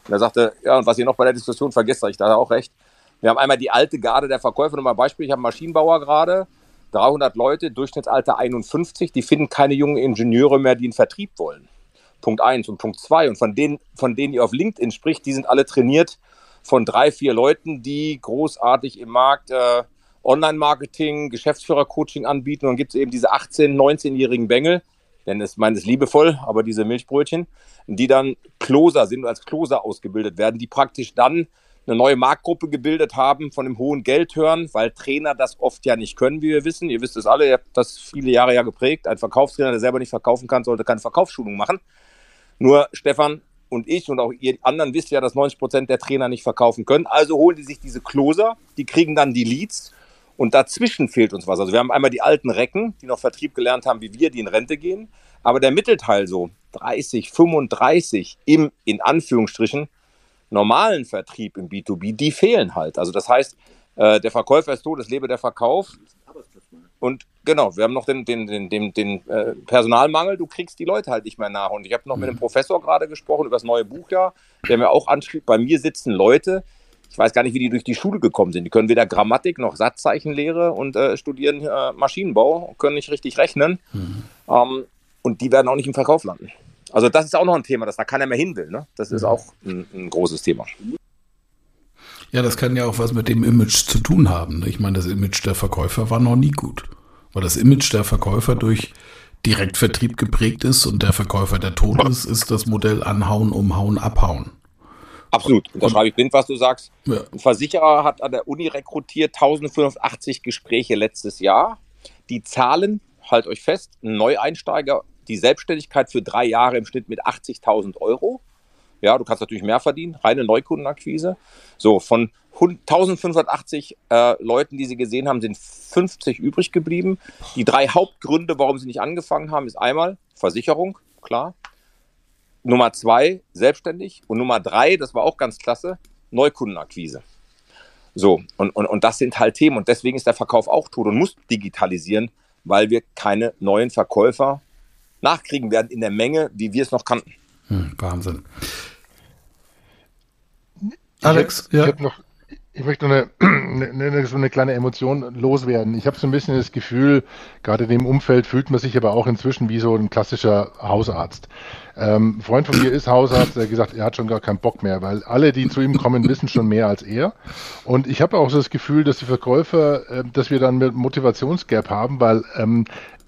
Und 0.07 0.11
er 0.11 0.19
sagte, 0.19 0.53
ja, 0.63 0.77
und 0.77 0.85
was 0.85 0.97
ihr 0.97 1.05
noch 1.05 1.15
bei 1.15 1.25
der 1.25 1.33
Diskussion 1.33 1.71
vergesst, 1.71 2.03
ich 2.03 2.17
da 2.17 2.35
auch 2.35 2.51
recht. 2.51 2.73
Wir 3.21 3.29
haben 3.29 3.37
einmal 3.37 3.57
die 3.57 3.71
alte 3.71 3.97
Garde 3.99 4.27
der 4.27 4.39
Verkäufer. 4.39 4.75
Nur 4.75 4.83
mal 4.83 4.93
Beispiel: 4.93 5.25
Ich 5.25 5.31
habe 5.31 5.39
einen 5.39 5.43
Maschinenbauer 5.43 5.99
gerade, 6.01 6.47
300 6.91 7.35
Leute, 7.35 7.71
Durchschnittsalter 7.71 8.37
51. 8.37 9.11
Die 9.11 9.21
finden 9.21 9.49
keine 9.49 9.73
jungen 9.73 9.97
Ingenieure 9.97 10.59
mehr, 10.59 10.75
die 10.75 10.85
einen 10.85 10.93
Vertrieb 10.93 11.31
wollen. 11.37 11.67
Punkt 12.25 12.41
1 12.41 12.67
und 12.69 12.79
Punkt 12.79 12.99
2. 12.99 13.29
Und 13.29 13.37
von 13.37 13.53
denen, 13.53 13.77
von 13.93 14.15
denen 14.15 14.33
ihr 14.33 14.43
auf 14.43 14.51
LinkedIn 14.51 14.89
spricht, 14.89 15.27
die 15.27 15.33
sind 15.33 15.47
alle 15.47 15.63
trainiert 15.63 16.17
von 16.63 16.83
drei, 16.83 17.11
vier 17.11 17.35
Leuten, 17.35 17.83
die 17.83 18.17
großartig 18.19 18.99
im 18.99 19.09
Markt 19.09 19.51
äh, 19.51 19.83
Online-Marketing, 20.23 21.29
Geschäftsführer-Coaching 21.29 22.25
anbieten. 22.25 22.65
Und 22.65 22.71
dann 22.71 22.77
gibt 22.77 22.95
es 22.95 22.99
eben 22.99 23.11
diese 23.11 23.31
18-, 23.31 23.75
19-jährigen 23.75 24.47
Bengel, 24.47 24.81
denn 25.27 25.39
es 25.39 25.55
meint 25.57 25.77
es 25.77 25.85
liebevoll, 25.85 26.39
aber 26.47 26.63
diese 26.63 26.83
Milchbrötchen, 26.83 27.45
die 27.85 28.07
dann 28.07 28.35
Closer 28.57 29.05
sind, 29.05 29.23
als 29.27 29.45
Closer 29.45 29.85
ausgebildet 29.85 30.39
werden, 30.39 30.57
die 30.57 30.65
praktisch 30.65 31.13
dann 31.13 31.47
eine 31.85 31.95
neue 31.95 32.15
Marktgruppe 32.15 32.69
gebildet 32.69 33.15
haben, 33.15 33.51
von 33.51 33.65
dem 33.65 33.77
hohen 33.77 34.03
Geld 34.03 34.35
hören, 34.35 34.67
weil 34.73 34.89
Trainer 34.89 35.35
das 35.35 35.59
oft 35.59 35.85
ja 35.85 35.95
nicht 35.95 36.15
können, 36.15 36.41
wie 36.41 36.49
wir 36.49 36.65
wissen. 36.65 36.89
Ihr 36.89 37.01
wisst 37.01 37.17
es 37.17 37.27
alle, 37.27 37.45
ihr 37.45 37.53
habt 37.53 37.77
das 37.77 37.99
viele 37.99 38.31
Jahre 38.31 38.55
ja 38.55 38.63
geprägt. 38.63 39.07
Ein 39.07 39.19
Verkaufstrainer, 39.19 39.69
der 39.69 39.79
selber 39.79 39.99
nicht 39.99 40.09
verkaufen 40.09 40.47
kann, 40.47 40.63
sollte 40.63 40.83
keine 40.83 40.99
Verkaufsschulung 40.99 41.55
machen. 41.55 41.79
Nur 42.59 42.87
Stefan 42.93 43.41
und 43.69 43.87
ich 43.87 44.09
und 44.09 44.19
auch 44.19 44.31
ihr 44.39 44.57
anderen 44.61 44.93
wisst 44.93 45.11
ja, 45.11 45.21
dass 45.21 45.35
90 45.35 45.59
Prozent 45.59 45.89
der 45.89 45.99
Trainer 45.99 46.29
nicht 46.29 46.43
verkaufen 46.43 46.85
können. 46.85 47.05
Also 47.07 47.37
holen 47.37 47.57
die 47.57 47.63
sich 47.63 47.79
diese 47.79 48.01
Closer, 48.01 48.57
die 48.77 48.85
kriegen 48.85 49.15
dann 49.15 49.33
die 49.33 49.43
Leads 49.43 49.93
und 50.37 50.53
dazwischen 50.53 51.09
fehlt 51.09 51.33
uns 51.33 51.47
was. 51.47 51.59
Also 51.59 51.71
wir 51.71 51.79
haben 51.79 51.91
einmal 51.91 52.11
die 52.11 52.21
alten 52.21 52.49
Recken, 52.49 52.93
die 53.01 53.05
noch 53.05 53.19
Vertrieb 53.19 53.55
gelernt 53.55 53.85
haben, 53.85 54.01
wie 54.01 54.13
wir, 54.13 54.29
die 54.29 54.39
in 54.39 54.47
Rente 54.47 54.77
gehen. 54.77 55.09
Aber 55.43 55.59
der 55.59 55.71
Mittelteil 55.71 56.27
so 56.27 56.49
30, 56.73 57.31
35 57.31 58.37
im, 58.45 58.71
in 58.83 59.01
Anführungsstrichen, 59.01 59.87
normalen 60.49 61.05
Vertrieb 61.05 61.57
im 61.57 61.69
B2B, 61.69 62.15
die 62.15 62.31
fehlen 62.31 62.75
halt. 62.75 62.97
Also 62.97 63.11
das 63.11 63.29
heißt, 63.29 63.55
Äh, 63.95 64.19
der 64.19 64.31
Verkäufer 64.31 64.73
ist 64.73 64.83
tot, 64.83 64.99
es 64.99 65.09
lebe 65.09 65.27
der 65.27 65.37
Verkauf. 65.37 65.93
Und 66.99 67.23
genau, 67.43 67.75
wir 67.75 67.83
haben 67.83 67.93
noch 67.93 68.05
den, 68.05 68.25
den, 68.25 68.47
den, 68.47 68.69
den, 68.69 68.93
den 68.93 69.27
äh, 69.29 69.53
Personalmangel, 69.67 70.37
du 70.37 70.47
kriegst 70.47 70.79
die 70.79 70.85
Leute 70.85 71.11
halt 71.11 71.25
nicht 71.25 71.37
mehr 71.37 71.49
nach. 71.49 71.69
Und 71.69 71.85
ich 71.85 71.93
habe 71.93 72.03
noch 72.07 72.17
mit 72.17 72.27
dem 72.27 72.35
mhm. 72.35 72.39
Professor 72.39 72.81
gerade 72.81 73.07
gesprochen 73.07 73.45
über 73.45 73.55
das 73.55 73.63
neue 73.63 73.85
Buch 73.85 74.09
ja, 74.09 74.33
der 74.67 74.77
mir 74.77 74.89
auch 74.89 75.07
anschrieb, 75.07 75.45
bei 75.45 75.57
mir 75.57 75.79
sitzen 75.79 76.11
Leute, 76.11 76.63
ich 77.09 77.17
weiß 77.17 77.31
gar 77.33 77.43
nicht, 77.43 77.53
wie 77.53 77.59
die 77.59 77.69
durch 77.69 77.83
die 77.83 77.95
Schule 77.95 78.19
gekommen 78.19 78.51
sind. 78.51 78.63
Die 78.63 78.69
können 78.69 78.89
weder 78.89 79.05
Grammatik 79.05 79.59
noch 79.59 79.75
Satzzeichenlehre 79.75 80.71
und 80.71 80.95
äh, 80.95 81.15
studieren 81.15 81.61
äh, 81.61 81.93
Maschinenbau, 81.93 82.75
können 82.77 82.95
nicht 82.95 83.09
richtig 83.11 83.37
rechnen. 83.37 83.79
Mhm. 83.93 84.23
Ähm, 84.49 84.85
und 85.21 85.41
die 85.41 85.51
werden 85.51 85.67
auch 85.67 85.75
nicht 85.75 85.87
im 85.87 85.93
Verkauf 85.93 86.23
landen. 86.23 86.51
Also 86.91 87.09
das 87.09 87.25
ist 87.25 87.35
auch 87.35 87.45
noch 87.45 87.55
ein 87.55 87.63
Thema, 87.63 87.85
dass 87.85 87.97
da 87.97 88.03
keiner 88.03 88.25
mehr 88.25 88.37
hin 88.37 88.55
will. 88.55 88.69
Ne? 88.69 88.87
Das 88.95 89.11
ist 89.11 89.21
mhm. 89.21 89.27
auch 89.27 89.43
ein, 89.65 89.87
ein 89.93 90.09
großes 90.09 90.41
Thema. 90.41 90.65
Ja, 92.35 92.41
das 92.41 92.57
kann 92.57 92.75
ja 92.75 92.85
auch 92.85 92.99
was 92.99 93.13
mit 93.13 93.29
dem 93.29 93.45
Image 93.45 93.85
zu 93.85 93.97
tun 93.97 94.29
haben. 94.29 94.59
Ne? 94.59 94.67
Ich 94.67 94.77
meine, 94.77 94.97
das 94.97 95.05
Image 95.05 95.45
der 95.45 95.55
Verkäufer 95.55 96.09
war 96.09 96.19
noch 96.19 96.35
nie 96.35 96.51
gut. 96.51 96.83
Weil 97.31 97.43
das 97.43 97.55
Image 97.55 97.93
der 97.93 98.03
Verkäufer 98.03 98.55
durch 98.55 98.91
Direktvertrieb 99.45 100.17
geprägt 100.17 100.65
ist 100.65 100.85
und 100.85 101.01
der 101.01 101.13
Verkäufer, 101.13 101.59
der 101.59 101.75
tot 101.75 102.05
ist, 102.09 102.25
ist 102.25 102.51
das 102.51 102.65
Modell 102.65 103.03
anhauen, 103.03 103.53
umhauen, 103.53 103.97
abhauen. 103.97 104.51
Absolut, 105.31 105.69
da 105.75 105.89
schreibe 105.89 106.09
ich 106.09 106.13
blind, 106.13 106.33
was 106.33 106.45
du 106.45 106.57
sagst. 106.57 106.91
Ja. 107.05 107.21
Ein 107.31 107.39
Versicherer 107.39 108.03
hat 108.03 108.21
an 108.21 108.33
der 108.33 108.49
Uni 108.49 108.67
rekrutiert 108.67 109.33
1580 109.35 110.43
Gespräche 110.43 110.95
letztes 110.95 111.39
Jahr. 111.39 111.79
Die 112.29 112.43
Zahlen, 112.43 112.99
halt 113.31 113.47
euch 113.47 113.61
fest, 113.61 113.93
ein 114.03 114.17
Neueinsteiger, 114.17 115.03
die 115.29 115.37
Selbstständigkeit 115.37 116.11
für 116.11 116.21
drei 116.21 116.43
Jahre 116.43 116.77
im 116.77 116.85
Schnitt 116.85 117.07
mit 117.07 117.25
80.000 117.25 117.95
Euro. 118.01 118.41
Ja, 119.01 119.17
du 119.17 119.23
kannst 119.23 119.41
natürlich 119.41 119.63
mehr 119.63 119.79
verdienen, 119.79 120.15
reine 120.15 120.43
Neukundenakquise. 120.43 121.37
So, 121.77 121.99
von 121.99 122.31
1580 122.59 123.97
äh, 124.09 124.43
Leuten, 124.43 124.77
die 124.77 124.85
sie 124.85 124.95
gesehen 124.95 125.27
haben, 125.27 125.41
sind 125.41 125.57
50 125.57 126.39
übrig 126.39 126.71
geblieben. 126.71 127.19
Die 127.55 127.65
drei 127.65 127.87
Hauptgründe, 127.87 128.57
warum 128.57 128.77
sie 128.77 128.87
nicht 128.87 129.01
angefangen 129.01 129.51
haben, 129.51 129.67
ist 129.67 129.77
einmal 129.77 130.17
Versicherung, 130.35 130.97
klar. 131.21 131.53
Nummer 132.63 132.93
zwei, 132.93 133.41
selbstständig. 133.53 134.21
Und 134.27 134.37
Nummer 134.37 134.59
drei, 134.59 134.97
das 134.97 135.13
war 135.13 135.23
auch 135.23 135.37
ganz 135.37 135.59
klasse, 135.59 135.99
Neukundenakquise. 136.31 137.21
So, 138.15 138.41
und, 138.57 138.69
und, 138.71 138.85
und 138.85 139.03
das 139.03 139.17
sind 139.17 139.37
halt 139.37 139.55
Themen. 139.55 139.77
Und 139.77 139.87
deswegen 139.87 140.15
ist 140.15 140.25
der 140.25 140.33
Verkauf 140.33 140.67
auch 140.67 140.87
tot 140.87 141.07
und 141.07 141.17
muss 141.17 141.35
digitalisieren, 141.51 142.31
weil 142.63 142.89
wir 142.89 143.03
keine 143.13 143.53
neuen 143.59 143.89
Verkäufer 143.89 144.61
nachkriegen 145.21 145.71
werden 145.71 145.89
in 145.91 146.01
der 146.01 146.11
Menge, 146.11 146.49
wie 146.53 146.71
wir 146.73 146.81
es 146.81 146.91
noch 146.91 147.03
kannten. 147.03 147.33
Hm, 147.67 147.91
Wahnsinn. 147.97 148.43
Alex, 151.21 151.67
ich, 151.71 151.73
ja. 151.73 151.87
ich, 151.87 151.99
noch, 151.99 152.19
ich 152.73 152.83
möchte 152.83 153.07
noch 153.07 153.25
eine, 153.39 153.87
eine, 153.87 154.27
so 154.27 154.35
eine 154.35 154.49
kleine 154.49 154.73
Emotion 154.73 155.33
loswerden. 155.33 155.95
Ich 155.95 156.05
habe 156.05 156.17
so 156.17 156.27
ein 156.27 156.31
bisschen 156.31 156.55
das 156.55 156.71
Gefühl, 156.71 157.23
gerade 157.63 157.85
in 157.85 157.89
dem 157.89 158.05
Umfeld 158.05 158.45
fühlt 158.45 158.69
man 158.69 158.79
sich 158.79 158.95
aber 158.95 159.13
auch 159.13 159.25
inzwischen 159.25 159.69
wie 159.69 159.79
so 159.79 159.95
ein 159.95 160.09
klassischer 160.09 160.73
Hausarzt. 160.81 161.47
Ähm, 161.97 162.37
ein 162.37 162.41
Freund 162.41 162.67
von 162.67 162.79
mir 162.79 162.91
ist 162.91 163.07
Hausarzt, 163.07 163.55
der 163.55 163.63
hat 163.63 163.69
gesagt, 163.69 163.93
er 163.93 164.05
hat 164.05 164.17
schon 164.17 164.27
gar 164.27 164.41
keinen 164.41 164.59
Bock 164.59 164.83
mehr, 164.83 165.01
weil 165.01 165.23
alle, 165.23 165.53
die 165.53 165.69
zu 165.69 165.81
ihm 165.81 165.97
kommen, 165.97 166.27
wissen 166.29 166.47
schon 166.47 166.67
mehr 166.67 166.87
als 166.87 167.01
er. 167.01 167.33
Und 167.85 168.07
ich 168.07 168.21
habe 168.21 168.37
auch 168.37 168.49
so 168.49 168.57
das 168.57 168.69
Gefühl, 168.69 169.03
dass 169.03 169.17
die 169.17 169.25
Verkäufer, 169.25 170.09
äh, 170.09 170.23
dass 170.31 170.51
wir 170.51 170.59
dann 170.59 170.81
einen 170.81 170.93
Motivationsgap 170.93 171.89
haben, 171.89 172.19
weil 172.19 172.43
ähm, 172.57 172.85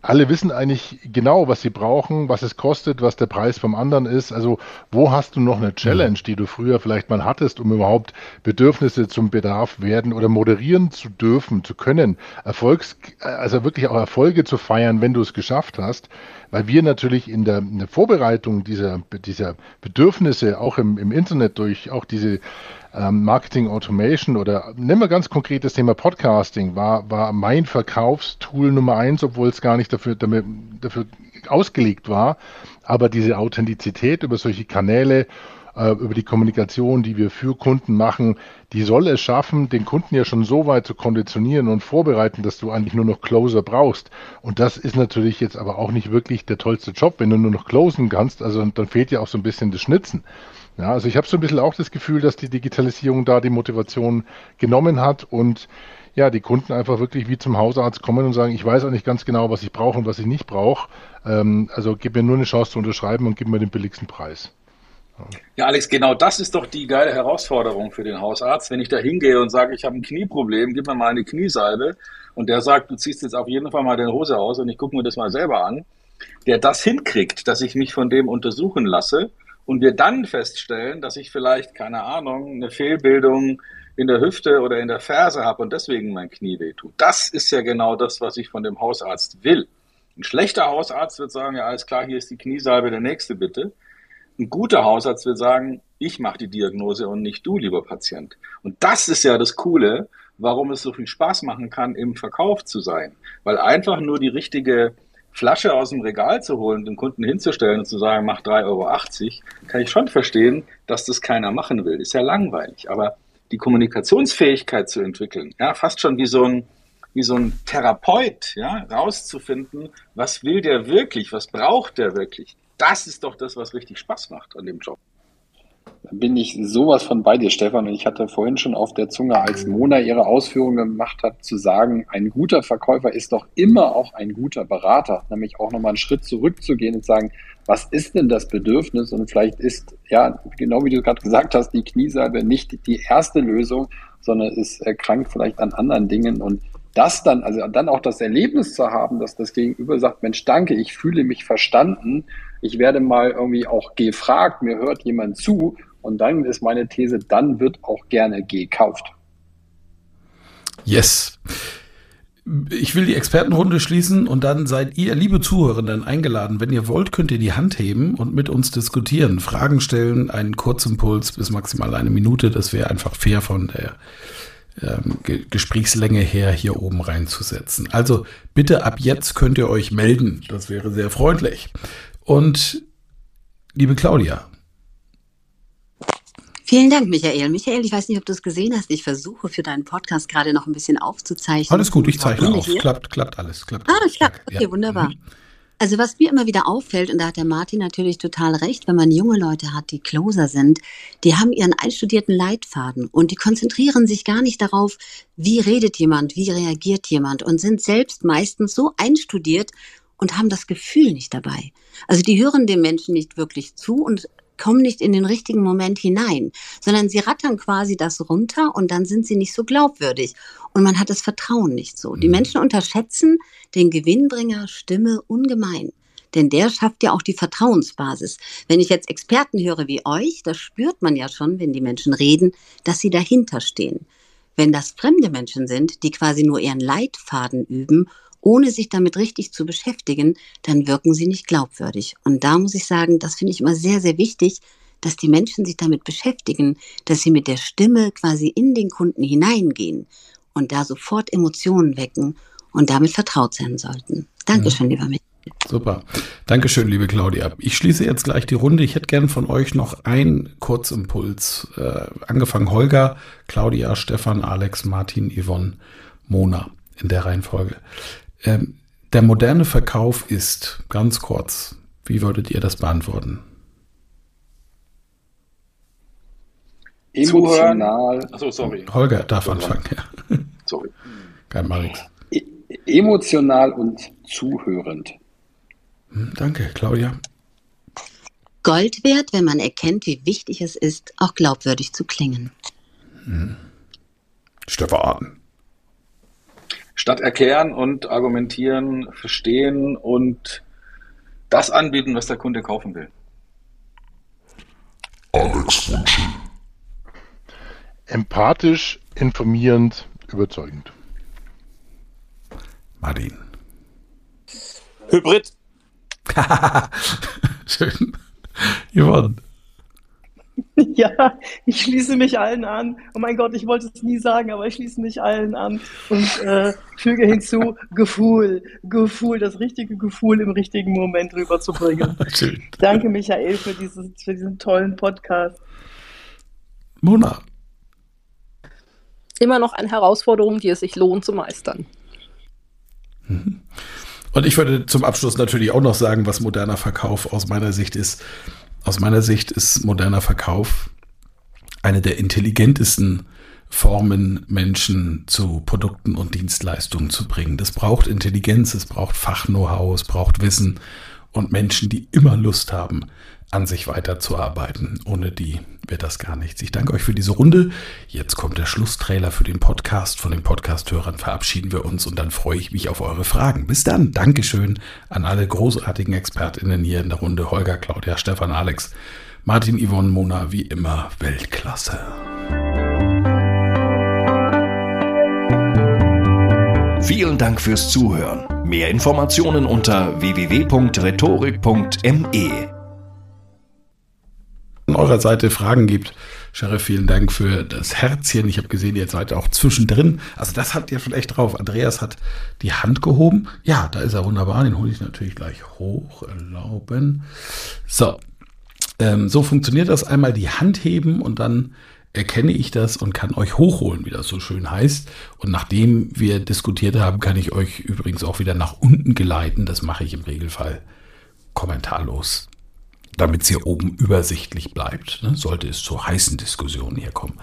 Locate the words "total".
198.18-198.56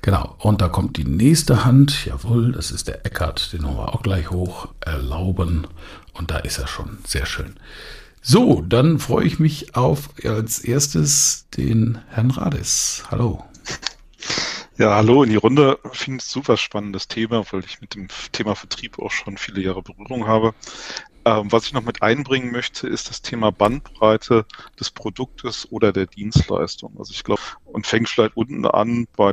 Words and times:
Genau. 0.00 0.34
Und 0.38 0.62
da 0.62 0.68
kommt 0.68 0.96
die 0.96 1.04
nächste 1.04 1.64
Hand. 1.64 2.06
Jawohl, 2.06 2.52
das 2.52 2.70
ist 2.70 2.88
der 2.88 3.04
Eckart. 3.04 3.52
Den 3.52 3.66
holen 3.66 3.76
wir 3.76 3.94
auch 3.94 4.02
gleich 4.02 4.30
hoch. 4.30 4.68
Erlauben. 4.80 5.66
Und 6.14 6.30
da 6.30 6.38
ist 6.38 6.58
er 6.58 6.66
schon. 6.66 6.98
Sehr 7.06 7.26
schön. 7.26 7.54
So, 8.22 8.62
dann 8.62 8.98
freue 8.98 9.26
ich 9.26 9.38
mich 9.38 9.76
auf 9.76 10.10
als 10.24 10.58
erstes 10.58 11.46
den 11.56 11.98
Herrn 12.08 12.30
Rades. 12.30 13.04
Hallo. 13.10 13.44
Ja, 14.78 14.94
hallo 14.94 15.22
in 15.24 15.30
die 15.30 15.36
Runde. 15.36 15.78
Ich 15.92 15.98
finde 15.98 16.18
es 16.18 16.30
super 16.30 16.56
spannendes 16.56 17.08
Thema, 17.08 17.44
weil 17.50 17.64
ich 17.64 17.80
mit 17.80 17.94
dem 17.94 18.08
Thema 18.32 18.54
Vertrieb 18.54 18.98
auch 18.98 19.10
schon 19.10 19.36
viele 19.36 19.60
Jahre 19.60 19.82
Berührung 19.82 20.26
habe. 20.26 20.54
Ähm, 21.24 21.50
was 21.50 21.66
ich 21.66 21.72
noch 21.72 21.82
mit 21.82 22.00
einbringen 22.00 22.52
möchte, 22.52 22.88
ist 22.88 23.10
das 23.10 23.20
Thema 23.20 23.50
Bandbreite 23.50 24.46
des 24.78 24.90
Produktes 24.90 25.70
oder 25.70 25.92
der 25.92 26.06
Dienstleistung. 26.06 26.94
Also 26.98 27.12
ich 27.12 27.24
glaube, 27.24 27.42
und 27.64 27.86
fängt 27.86 28.08
vielleicht 28.08 28.36
unten 28.36 28.64
an 28.66 29.06
bei 29.16 29.32